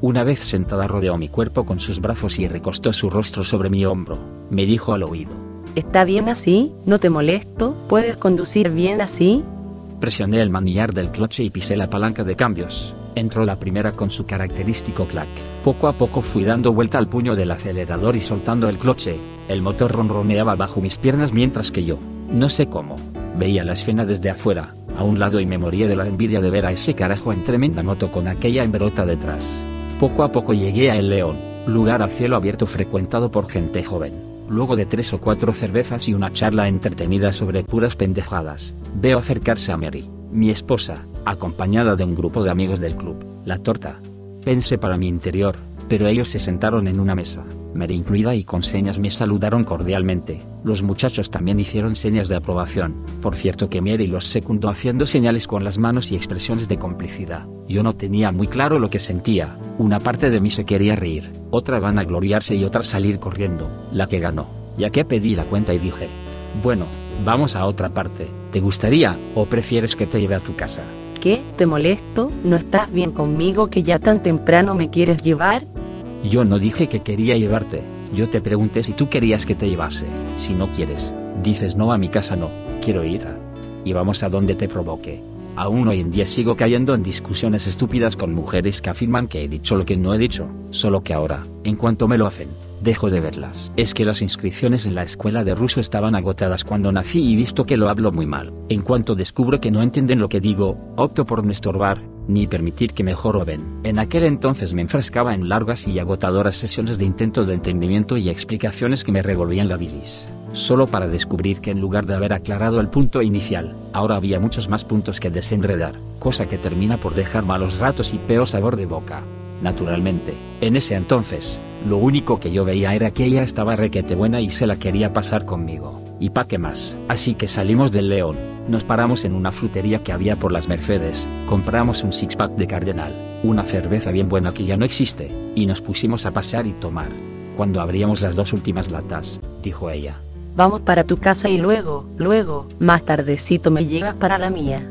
[0.00, 3.84] Una vez sentada rodeó mi cuerpo con sus brazos y recostó su rostro sobre mi
[3.84, 4.18] hombro.
[4.48, 5.32] Me dijo al oído.
[5.74, 6.72] ¿Está bien así?
[6.86, 7.76] ¿No te molesto?
[7.88, 9.42] ¿Puedes conducir bien así?
[10.00, 12.94] Presioné el manillar del cloche y pisé la palanca de cambios.
[13.18, 15.28] Entró la primera con su característico clac.
[15.64, 19.18] Poco a poco fui dando vuelta al puño del acelerador y soltando el cloche.
[19.48, 21.98] El motor ronroneaba bajo mis piernas mientras que yo,
[22.30, 22.96] no sé cómo,
[23.36, 26.50] veía la escena desde afuera, a un lado y me moría de la envidia de
[26.50, 29.64] ver a ese carajo en tremenda moto con aquella hembrota detrás.
[29.98, 34.14] Poco a poco llegué a El León, lugar a cielo abierto frecuentado por gente joven.
[34.48, 39.72] Luego de tres o cuatro cervezas y una charla entretenida sobre puras pendejadas, veo acercarse
[39.72, 44.00] a Mary, mi esposa, acompañada de un grupo de amigos del club, La Torta.
[44.44, 45.56] Pensé para mi interior,
[45.88, 50.40] pero ellos se sentaron en una mesa, Mary incluida y con señas me saludaron cordialmente.
[50.64, 53.04] Los muchachos también hicieron señas de aprobación.
[53.20, 57.46] Por cierto que Mary los secundó haciendo señales con las manos y expresiones de complicidad.
[57.68, 59.58] Yo no tenía muy claro lo que sentía.
[59.78, 63.70] Una parte de mí se quería reír, otra van a gloriarse y otra salir corriendo.
[63.92, 64.50] La que ganó.
[64.76, 66.08] Ya que pedí la cuenta y dije,
[66.62, 66.86] bueno,
[67.24, 68.28] vamos a otra parte.
[68.50, 70.82] ¿Te gustaría, o prefieres que te lleve a tu casa?
[71.20, 71.42] ¿Qué?
[71.56, 72.30] ¿Te molesto?
[72.44, 75.66] ¿No estás bien conmigo que ya tan temprano me quieres llevar?
[76.22, 77.82] Yo no dije que quería llevarte,
[78.14, 80.06] yo te pregunté si tú querías que te llevase.
[80.36, 82.50] Si no quieres, dices no a mi casa no,
[82.80, 83.38] quiero ir a...
[83.84, 85.20] Y vamos a donde te provoque.
[85.58, 89.48] Aún hoy en día sigo cayendo en discusiones estúpidas con mujeres que afirman que he
[89.48, 93.10] dicho lo que no he dicho, solo que ahora, en cuanto me lo hacen, dejo
[93.10, 93.72] de verlas.
[93.76, 97.66] Es que las inscripciones en la escuela de ruso estaban agotadas cuando nací y visto
[97.66, 98.52] que lo hablo muy mal.
[98.68, 102.92] En cuanto descubro que no entienden lo que digo, opto por no estorbar, ni permitir
[102.92, 103.80] que me joroben.
[103.82, 108.28] En aquel entonces me enfrascaba en largas y agotadoras sesiones de intento de entendimiento y
[108.28, 110.28] explicaciones que me revolvían la bilis.
[110.52, 114.68] Solo para descubrir que en lugar de haber aclarado el punto inicial, ahora había muchos
[114.68, 118.86] más puntos que desenredar, cosa que termina por dejar malos ratos y peor sabor de
[118.86, 119.24] boca.
[119.62, 124.40] Naturalmente, en ese entonces, lo único que yo veía era que ella estaba requete buena
[124.40, 126.02] y se la quería pasar conmigo.
[126.20, 126.98] ¿Y pa' qué más?
[127.08, 128.36] Así que salimos del León,
[128.68, 133.40] nos paramos en una frutería que había por las Mercedes, compramos un six-pack de Cardenal,
[133.42, 137.10] una cerveza bien buena que ya no existe, y nos pusimos a pasear y tomar.
[137.56, 140.20] Cuando abríamos las dos últimas latas, dijo ella.
[140.58, 144.90] Vamos para tu casa y luego, luego, más tardecito me llevas para la mía.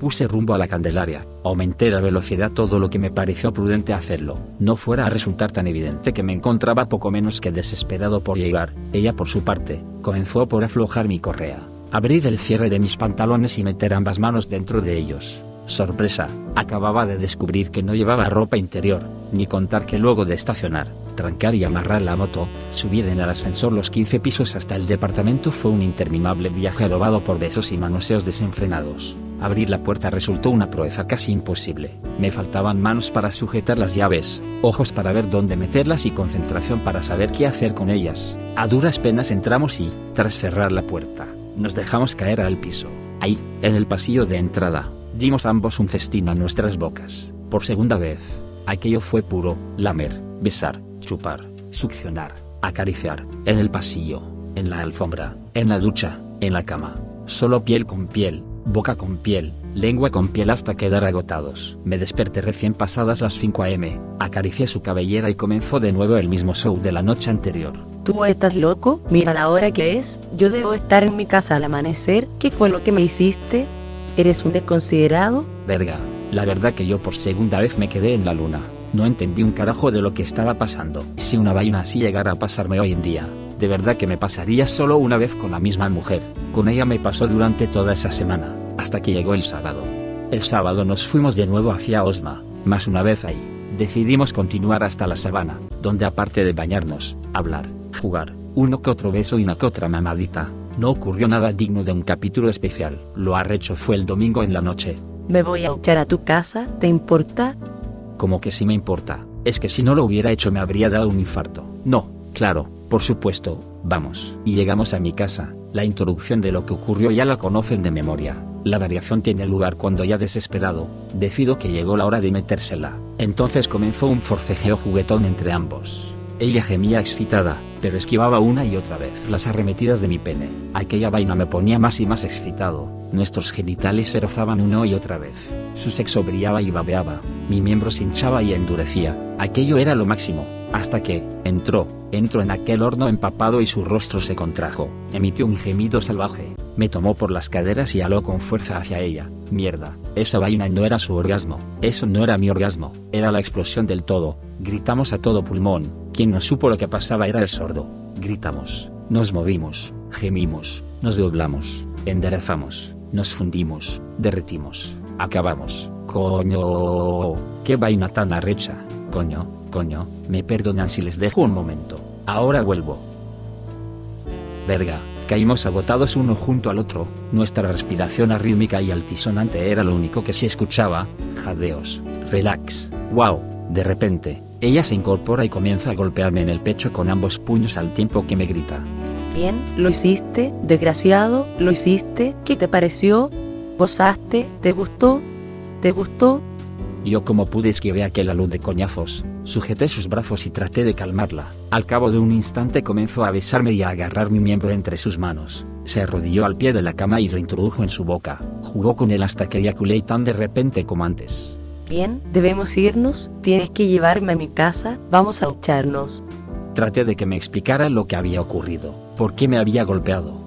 [0.00, 4.38] Puse rumbo a la Candelaria, aumenté la velocidad todo lo que me pareció prudente hacerlo,
[4.58, 8.72] no fuera a resultar tan evidente que me encontraba poco menos que desesperado por llegar,
[8.94, 13.58] ella por su parte, comenzó por aflojar mi correa, abrir el cierre de mis pantalones
[13.58, 15.42] y meter ambas manos dentro de ellos.
[15.66, 20.88] Sorpresa, acababa de descubrir que no llevaba ropa interior, ni contar que luego de estacionar,
[21.14, 25.52] trancar y amarrar la moto, subir en el ascensor los 15 pisos hasta el departamento
[25.52, 29.16] fue un interminable viaje adobado por besos y manoseos desenfrenados.
[29.40, 31.98] Abrir la puerta resultó una proeza casi imposible.
[32.18, 37.02] Me faltaban manos para sujetar las llaves, ojos para ver dónde meterlas y concentración para
[37.02, 38.38] saber qué hacer con ellas.
[38.56, 42.88] A duras penas entramos y, tras cerrar la puerta, nos dejamos caer al piso.
[43.20, 47.32] Ahí, en el pasillo de entrada, dimos ambos un festín a nuestras bocas.
[47.50, 48.18] Por segunda vez.
[48.66, 54.22] Aquello fue puro, lamer, besar, chupar, succionar, acariciar, en el pasillo,
[54.54, 56.96] en la alfombra, en la ducha, en la cama.
[57.26, 61.78] Solo piel con piel, boca con piel, lengua con piel hasta quedar agotados.
[61.84, 66.28] Me desperté recién pasadas las 5 am, acaricié su cabellera y comenzó de nuevo el
[66.28, 67.74] mismo show de la noche anterior.
[68.04, 69.00] ¿Tú estás loco?
[69.10, 70.18] Mira la hora que es.
[70.36, 72.28] Yo debo estar en mi casa al amanecer.
[72.38, 73.66] ¿Qué fue lo que me hiciste?
[74.14, 75.46] ¿Eres un desconsiderado?
[75.66, 75.98] Verga,
[76.32, 78.60] la verdad que yo por segunda vez me quedé en la luna.
[78.92, 81.06] No entendí un carajo de lo que estaba pasando.
[81.16, 83.26] Si una vaina así llegara a pasarme hoy en día,
[83.58, 86.22] de verdad que me pasaría solo una vez con la misma mujer.
[86.52, 89.82] Con ella me pasó durante toda esa semana, hasta que llegó el sábado.
[90.30, 93.40] El sábado nos fuimos de nuevo hacia Osma, más una vez ahí.
[93.78, 99.38] Decidimos continuar hasta la sabana, donde aparte de bañarnos, hablar, jugar, uno que otro beso
[99.38, 103.00] y una que otra mamadita, no ocurrió nada digno de un capítulo especial.
[103.14, 104.96] Lo arrecho fue el domingo en la noche.
[105.28, 107.56] Me voy a echar a tu casa, ¿te importa?
[108.16, 111.08] Como que sí me importa, es que si no lo hubiera hecho me habría dado
[111.08, 111.64] un infarto.
[111.84, 114.38] No, claro, por supuesto, vamos.
[114.44, 117.90] Y llegamos a mi casa, la introducción de lo que ocurrió ya la conocen de
[117.90, 118.36] memoria.
[118.64, 122.98] La variación tiene lugar cuando ya desesperado, decido que llegó la hora de metérsela.
[123.18, 126.14] Entonces comenzó un forcejeo juguetón entre ambos.
[126.38, 130.48] Ella gemía excitada, pero esquivaba una y otra vez las arremetidas de mi pene.
[130.72, 132.90] Aquella vaina me ponía más y más excitado.
[133.12, 135.34] Nuestros genitales se rozaban una y otra vez.
[135.74, 137.20] Su sexo brillaba y babeaba.
[137.50, 139.34] Mi miembro se hinchaba y endurecía.
[139.38, 140.46] Aquello era lo máximo.
[140.72, 144.88] Hasta que, entró, entró en aquel horno empapado y su rostro se contrajo.
[145.12, 146.54] Emitió un gemido salvaje.
[146.76, 149.28] Me tomó por las caderas y aló con fuerza hacia ella.
[149.50, 151.58] Mierda, esa vaina no era su orgasmo.
[151.82, 152.92] Eso no era mi orgasmo.
[153.12, 154.38] Era la explosión del todo.
[154.58, 155.92] Gritamos a todo pulmón.
[156.12, 157.86] Quien no supo lo que pasaba era el sordo.
[158.16, 158.90] Gritamos.
[159.10, 159.92] Nos movimos.
[160.10, 160.82] Gemimos.
[161.02, 161.86] Nos doblamos.
[162.06, 162.96] Enderezamos.
[163.12, 164.00] Nos fundimos.
[164.16, 164.94] Derretimos.
[165.18, 165.90] Acabamos.
[166.06, 167.34] Coño.
[167.64, 168.84] Qué vaina tan arrecha.
[169.12, 172.00] Coño, coño, me perdonan si les dejo un momento.
[172.24, 172.98] Ahora vuelvo.
[174.66, 180.22] Verga, caímos agotados uno junto al otro, nuestra respiración arrítmica y altisonante era lo único
[180.24, 181.06] que se escuchaba,
[181.44, 186.92] jadeos, relax, wow, de repente, ella se incorpora y comienza a golpearme en el pecho
[186.92, 188.84] con ambos puños al tiempo que me grita.
[189.34, 193.30] Bien, lo hiciste, desgraciado, lo hiciste, ¿qué te pareció?
[193.78, 194.46] ¿Gozaste?
[194.60, 195.20] ¿Te gustó?
[195.80, 196.42] ¿Te gustó?
[197.04, 201.50] Yo como pude esquivé aquella luz de coñazos, sujeté sus brazos y traté de calmarla.
[201.70, 205.18] Al cabo de un instante comenzó a besarme y a agarrar mi miembro entre sus
[205.18, 205.66] manos.
[205.84, 208.40] Se arrodilló al pie de la cama y reintrodujo en su boca.
[208.62, 211.58] Jugó con él hasta que eyaculé tan de repente como antes.
[211.88, 216.22] Bien, debemos irnos, tienes que llevarme a mi casa, vamos a ducharnos.
[216.74, 220.40] Traté de que me explicara lo que había ocurrido, por qué me había golpeado.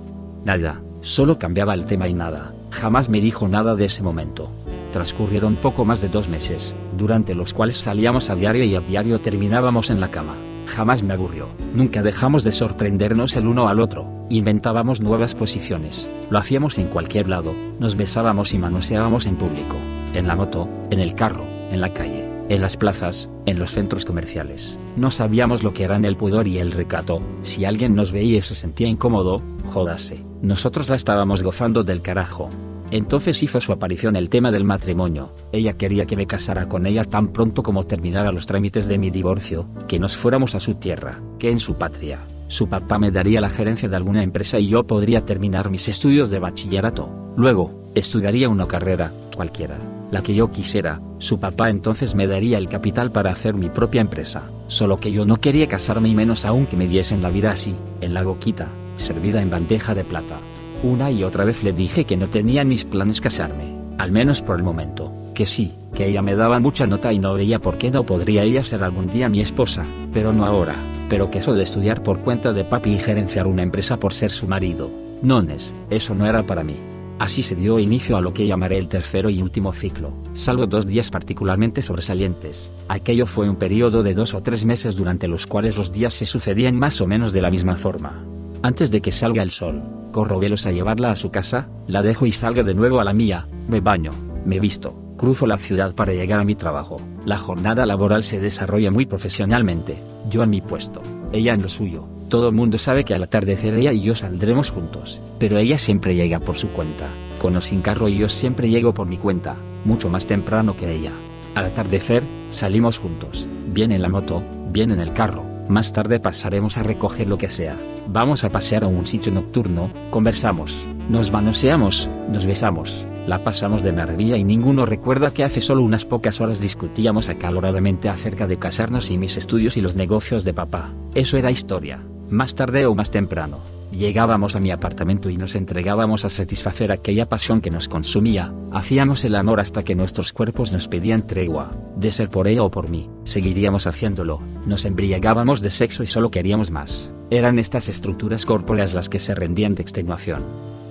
[0.43, 2.55] Nada, solo cambiaba el tema y nada.
[2.71, 4.49] Jamás me dijo nada de ese momento.
[4.95, 9.19] Transcurrieron poco más de dos meses, durante los cuales salíamos a diario y a diario
[9.19, 10.37] terminábamos en la cama.
[10.67, 11.49] Jamás me aburrió.
[11.73, 14.07] Nunca dejamos de sorprendernos el uno al otro.
[14.29, 16.09] Inventábamos nuevas posiciones.
[16.29, 17.53] Lo hacíamos en cualquier lado.
[17.77, 19.75] Nos besábamos y manoseábamos en público.
[20.13, 24.05] En la moto, en el carro, en la calle, en las plazas, en los centros
[24.05, 24.79] comerciales.
[24.95, 27.21] No sabíamos lo que eran el pudor y el recato.
[27.41, 30.23] Si alguien nos veía y se sentía incómodo, jódase.
[30.41, 32.49] Nosotros la estábamos gozando del carajo.
[32.91, 35.33] Entonces hizo su aparición el tema del matrimonio.
[35.51, 39.09] Ella quería que me casara con ella tan pronto como terminara los trámites de mi
[39.09, 42.25] divorcio, que nos fuéramos a su tierra, que en su patria.
[42.47, 46.29] Su papá me daría la gerencia de alguna empresa y yo podría terminar mis estudios
[46.29, 47.09] de bachillerato.
[47.35, 49.77] Luego, estudiaría una carrera, cualquiera,
[50.11, 51.01] la que yo quisiera.
[51.17, 54.51] Su papá entonces me daría el capital para hacer mi propia empresa.
[54.67, 57.75] Solo que yo no quería casarme y menos aún que me diesen la vida así,
[58.01, 60.39] en la boquita, servida en bandeja de plata.
[60.85, 64.43] Una y otra vez le dije que no tenía en mis planes casarme, al menos
[64.43, 67.79] por el momento, que sí, que ella me daba mucha nota y no veía por
[67.79, 70.75] qué no podría ella ser algún día mi esposa, pero no ahora.
[71.09, 74.29] pero que eso de estudiar por cuenta de papi y gerenciar una empresa por ser
[74.29, 74.91] su marido,
[75.23, 76.75] nones, eso no era para mí.
[77.17, 80.85] Así se dio inicio a lo que llamaré el tercero y último ciclo, salvo dos
[80.85, 82.71] días particularmente sobresalientes.
[82.89, 86.27] Aquello fue un periodo de dos o tres meses durante los cuales los días se
[86.27, 88.34] sucedían más o menos de la misma forma.
[88.65, 92.25] Antes de que salga el sol, corro velos a llevarla a su casa, la dejo
[92.25, 94.11] y salgo de nuevo a la mía, me baño,
[94.43, 96.99] me visto, cruzo la ciudad para llegar a mi trabajo.
[97.25, 100.01] La jornada laboral se desarrolla muy profesionalmente,
[100.31, 103.75] yo en mi puesto, ella en lo suyo, todo el mundo sabe que al atardecer
[103.75, 107.09] ella y yo saldremos juntos, pero ella siempre llega por su cuenta.
[107.37, 110.91] Con o sin carro y yo siempre llego por mi cuenta, mucho más temprano que
[110.91, 111.11] ella.
[111.53, 116.77] Al atardecer, salimos juntos, bien en la moto, bien en el carro, más tarde pasaremos
[116.77, 117.79] a recoger lo que sea.
[118.07, 123.91] Vamos a pasear a un sitio nocturno, conversamos, nos manoseamos, nos besamos, la pasamos de
[123.91, 129.09] maravilla y ninguno recuerda que hace solo unas pocas horas discutíamos acaloradamente acerca de casarnos
[129.09, 130.93] y mis estudios y los negocios de papá.
[131.15, 132.03] Eso era historia.
[132.29, 133.59] Más tarde o más temprano,
[133.95, 139.23] llegábamos a mi apartamento y nos entregábamos a satisfacer aquella pasión que nos consumía, hacíamos
[139.25, 142.89] el amor hasta que nuestros cuerpos nos pedían tregua, de ser por ella o por
[142.89, 147.13] mí, seguiríamos haciéndolo, nos embriagábamos de sexo y solo queríamos más.
[147.29, 150.43] Eran estas estructuras corpóreas las que se rendían de extenuación.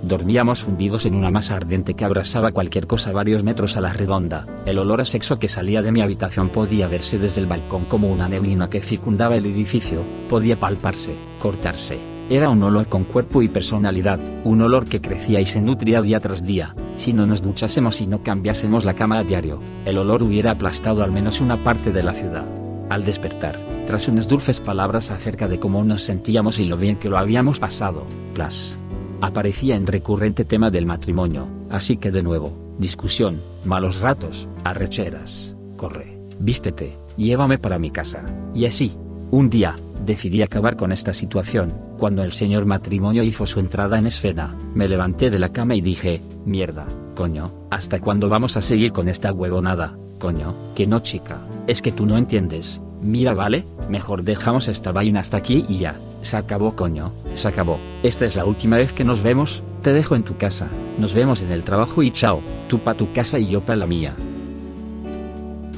[0.03, 4.45] Dormíamos fundidos en una masa ardiente que abrasaba cualquier cosa varios metros a la redonda.
[4.65, 8.11] El olor a sexo que salía de mi habitación podía verse desde el balcón como
[8.11, 12.14] una neblina que circundaba el edificio, podía palparse, cortarse.
[12.29, 16.19] Era un olor con cuerpo y personalidad, un olor que crecía y se nutría día
[16.19, 16.75] tras día.
[16.95, 21.03] Si no nos duchásemos y no cambiásemos la cama a diario, el olor hubiera aplastado
[21.03, 22.45] al menos una parte de la ciudad.
[22.89, 27.09] Al despertar, tras unas dulces palabras acerca de cómo nos sentíamos y lo bien que
[27.09, 28.75] lo habíamos pasado, Plas
[29.21, 36.17] aparecía en recurrente tema del matrimonio, así que de nuevo, discusión, malos ratos, arrecheras, corre,
[36.39, 38.33] vístete, llévame para mi casa.
[38.53, 38.97] Y así,
[39.31, 39.75] un día,
[40.05, 44.87] decidí acabar con esta situación, cuando el señor matrimonio hizo su entrada en escena, me
[44.87, 46.85] levanté de la cama y dije, mierda,
[47.15, 49.97] coño, ¿hasta cuándo vamos a seguir con esta huevonada?
[50.19, 55.19] Coño, que no chica, es que tú no entiendes, mira vale, mejor dejamos esta vaina
[55.19, 59.03] hasta aquí y ya, se acabó coño, se acabó, esta es la última vez que
[59.03, 62.79] nos vemos, te dejo en tu casa, nos vemos en el trabajo y chao, tú
[62.79, 64.15] pa tu casa y yo pa la mía.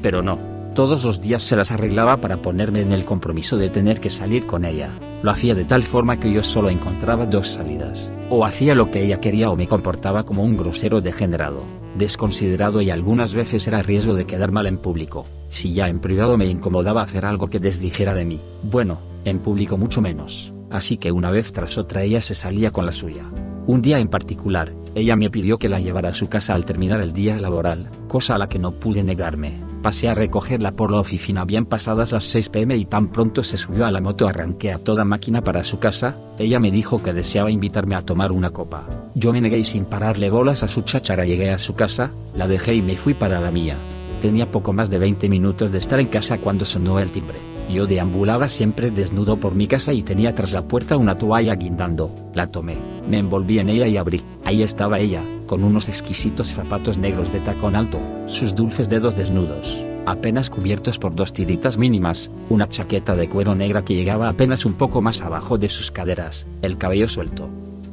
[0.02, 0.38] Pero no,
[0.78, 4.46] todos los días se las arreglaba para ponerme en el compromiso de tener que salir
[4.46, 4.92] con ella.
[5.24, 8.12] Lo hacía de tal forma que yo solo encontraba dos salidas.
[8.30, 11.64] O hacía lo que ella quería o me comportaba como un grosero degenerado,
[11.98, 15.26] desconsiderado y algunas veces era riesgo de quedar mal en público.
[15.50, 19.80] Si ya en privado me incomodaba hacer algo que desdijera de mí, bueno, en público
[19.80, 20.54] mucho menos.
[20.70, 23.24] Así que una vez tras otra ella se salía con la suya.
[23.66, 27.02] Un día en particular, ella me pidió que la llevara a su casa al terminar
[27.02, 29.67] el día laboral, cosa a la que no pude negarme.
[29.88, 33.56] Pasé a recogerla por la oficina bien pasadas las 6 pm y tan pronto se
[33.56, 37.14] subió a la moto arranqué a toda máquina para su casa, ella me dijo que
[37.14, 38.86] deseaba invitarme a tomar una copa.
[39.16, 42.50] Yo me negué y sin pararle bolas a su cháchara llegué a su casa, la
[42.50, 43.78] dejé y me fui para la mía.
[44.22, 47.38] Tenía poco más de 20 minutos de estar en casa cuando sonó el timbre.
[47.70, 52.16] Yo deambulaba siempre desnudo por mi casa y tenía tras la puerta una toalla guindando.
[52.34, 54.24] La tomé, me envolví en ella y abrí.
[54.44, 59.80] Ahí estaba ella, con unos exquisitos zapatos negros de tacón alto, sus dulces dedos desnudos,
[60.06, 64.74] apenas cubiertos por dos tiritas mínimas, una chaqueta de cuero negra que llegaba apenas un
[64.74, 67.50] poco más abajo de sus caderas, el cabello suelto.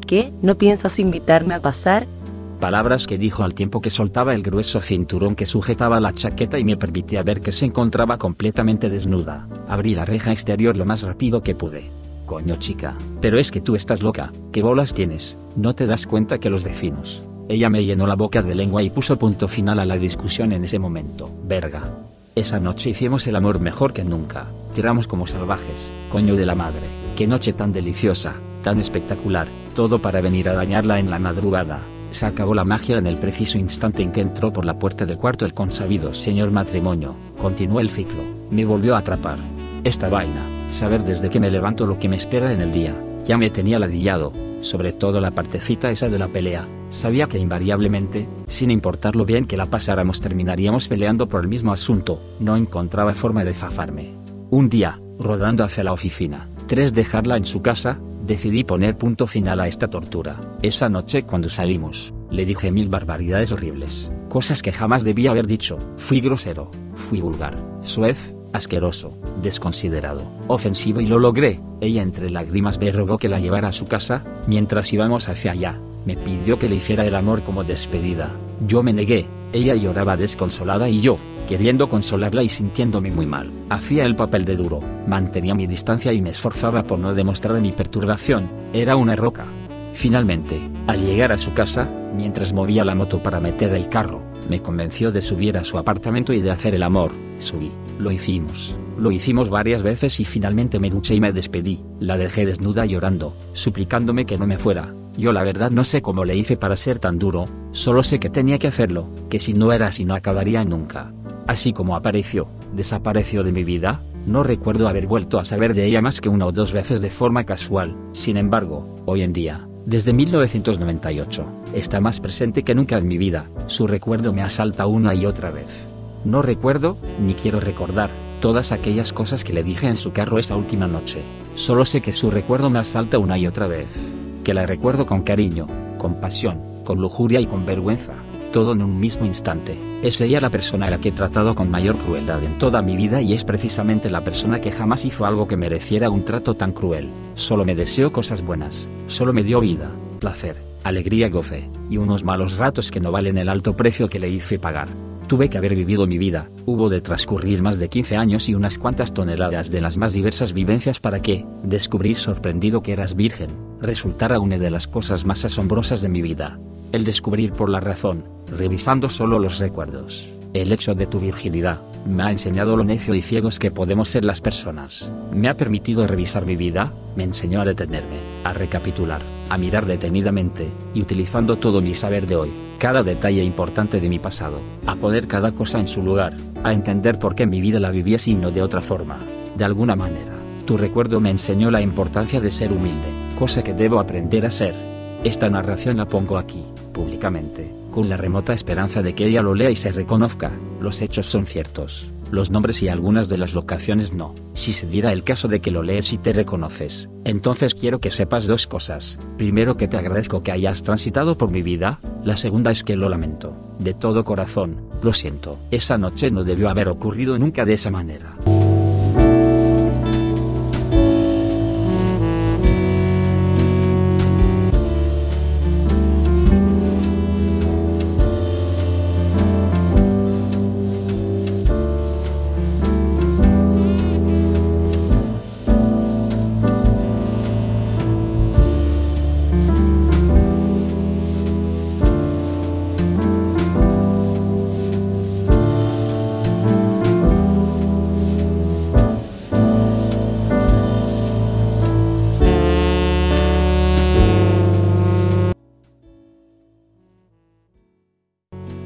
[0.06, 0.32] ¿Qué?
[0.42, 2.06] ¿No piensas invitarme a pasar?
[2.54, 6.64] Palabras que dijo al tiempo que soltaba el grueso cinturón que sujetaba la chaqueta y
[6.64, 9.48] me permitía ver que se encontraba completamente desnuda.
[9.68, 11.90] Abrí la reja exterior lo más rápido que pude.
[12.26, 15.38] Coño chica, pero es que tú estás loca, ¿qué bolas tienes?
[15.56, 17.22] ¿No te das cuenta que los vecinos?
[17.48, 20.64] Ella me llenó la boca de lengua y puso punto final a la discusión en
[20.64, 21.30] ese momento.
[21.44, 21.98] Verga.
[22.34, 24.50] Esa noche hicimos el amor mejor que nunca.
[24.74, 26.86] Tiramos como salvajes, coño de la madre.
[27.14, 31.82] Qué noche tan deliciosa, tan espectacular, todo para venir a dañarla en la madrugada.
[32.14, 35.18] Se acabó la magia en el preciso instante en que entró por la puerta del
[35.18, 37.16] cuarto el consabido señor matrimonio.
[37.38, 38.22] Continuó el ciclo.
[38.52, 39.40] Me volvió a atrapar.
[39.82, 42.94] Esta vaina, saber desde que me levanto lo que me espera en el día,
[43.26, 46.68] ya me tenía ladillado, sobre todo la partecita esa de la pelea.
[46.88, 51.72] Sabía que invariablemente, sin importar lo bien que la pasáramos, terminaríamos peleando por el mismo
[51.72, 52.22] asunto.
[52.38, 54.14] No encontraba forma de zafarme.
[54.50, 59.60] Un día, rodando hacia la oficina, tres dejarla en su casa, decidí poner punto final
[59.60, 60.40] a esta tortura.
[60.62, 65.78] Esa noche cuando salimos, le dije mil barbaridades horribles, cosas que jamás debía haber dicho.
[65.96, 71.60] Fui grosero, fui vulgar, suez, asqueroso, desconsiderado, ofensivo y lo logré.
[71.80, 75.80] Ella entre lágrimas me rogó que la llevara a su casa, mientras íbamos hacia allá,
[76.06, 78.34] me pidió que le hiciera el amor como despedida.
[78.66, 81.16] Yo me negué, Ella lloraba desconsolada y yo,
[81.46, 86.22] queriendo consolarla y sintiéndome muy mal, hacía el papel de duro, mantenía mi distancia y
[86.22, 89.44] me esforzaba por no demostrar mi perturbación, era una roca.
[89.92, 94.60] Finalmente, al llegar a su casa, mientras movía la moto para meter el carro, me
[94.60, 98.76] convenció de subir a su apartamento y de hacer el amor, subí, lo hicimos.
[98.98, 101.82] Lo hicimos varias veces y finalmente me duché y me despedí.
[101.98, 104.94] La dejé desnuda llorando, suplicándome que no me fuera.
[105.16, 108.30] Yo la verdad no sé cómo le hice para ser tan duro, solo sé que
[108.30, 111.12] tenía que hacerlo, que si no era así no acabaría nunca.
[111.46, 116.00] Así como apareció, desapareció de mi vida, no recuerdo haber vuelto a saber de ella
[116.00, 120.14] más que una o dos veces de forma casual, sin embargo, hoy en día, desde
[120.14, 125.26] 1998, está más presente que nunca en mi vida, su recuerdo me asalta una y
[125.26, 125.66] otra vez.
[126.24, 130.56] No recuerdo, ni quiero recordar, todas aquellas cosas que le dije en su carro esa
[130.56, 131.20] última noche.
[131.54, 133.88] Solo sé que su recuerdo me asalta una y otra vez.
[134.42, 135.66] Que la recuerdo con cariño,
[135.98, 138.14] con pasión, con lujuria y con vergüenza.
[138.52, 139.93] Todo en un mismo instante.
[140.04, 142.94] Es ella la persona a la que he tratado con mayor crueldad en toda mi
[142.94, 146.72] vida y es precisamente la persona que jamás hizo algo que mereciera un trato tan
[146.72, 147.08] cruel.
[147.32, 148.86] Solo me deseo cosas buenas.
[149.06, 149.90] Solo me dio vida,
[150.20, 154.28] placer, alegría, goce, y unos malos ratos que no valen el alto precio que le
[154.28, 154.88] hice pagar.
[155.26, 158.76] Tuve que haber vivido mi vida, hubo de transcurrir más de 15 años y unas
[158.78, 163.48] cuantas toneladas de las más diversas vivencias para que, descubrir sorprendido que eras virgen,
[163.80, 166.60] resultara una de las cosas más asombrosas de mi vida.
[166.92, 170.32] El descubrir por la razón, revisando solo los recuerdos.
[170.52, 174.24] El hecho de tu virginidad, me ha enseñado lo necio y ciegos que podemos ser
[174.24, 175.10] las personas.
[175.32, 180.68] Me ha permitido revisar mi vida, me enseñó a detenerme, a recapitular, a mirar detenidamente,
[180.94, 185.26] y utilizando todo mi saber de hoy, cada detalle importante de mi pasado, a poner
[185.26, 188.36] cada cosa en su lugar, a entender por qué mi vida la vivía así y
[188.36, 189.26] no de otra forma.
[189.56, 193.98] De alguna manera, tu recuerdo me enseñó la importancia de ser humilde, cosa que debo
[193.98, 194.74] aprender a ser.
[195.24, 199.70] Esta narración la pongo aquí, públicamente con la remota esperanza de que ella lo lea
[199.70, 204.34] y se reconozca, los hechos son ciertos, los nombres y algunas de las locaciones no.
[204.52, 208.10] Si se diera el caso de que lo lees y te reconoces, entonces quiero que
[208.10, 209.20] sepas dos cosas.
[209.38, 213.08] Primero que te agradezco que hayas transitado por mi vida, la segunda es que lo
[213.08, 213.56] lamento.
[213.78, 215.60] De todo corazón, lo siento.
[215.70, 218.36] Esa noche no debió haber ocurrido nunca de esa manera.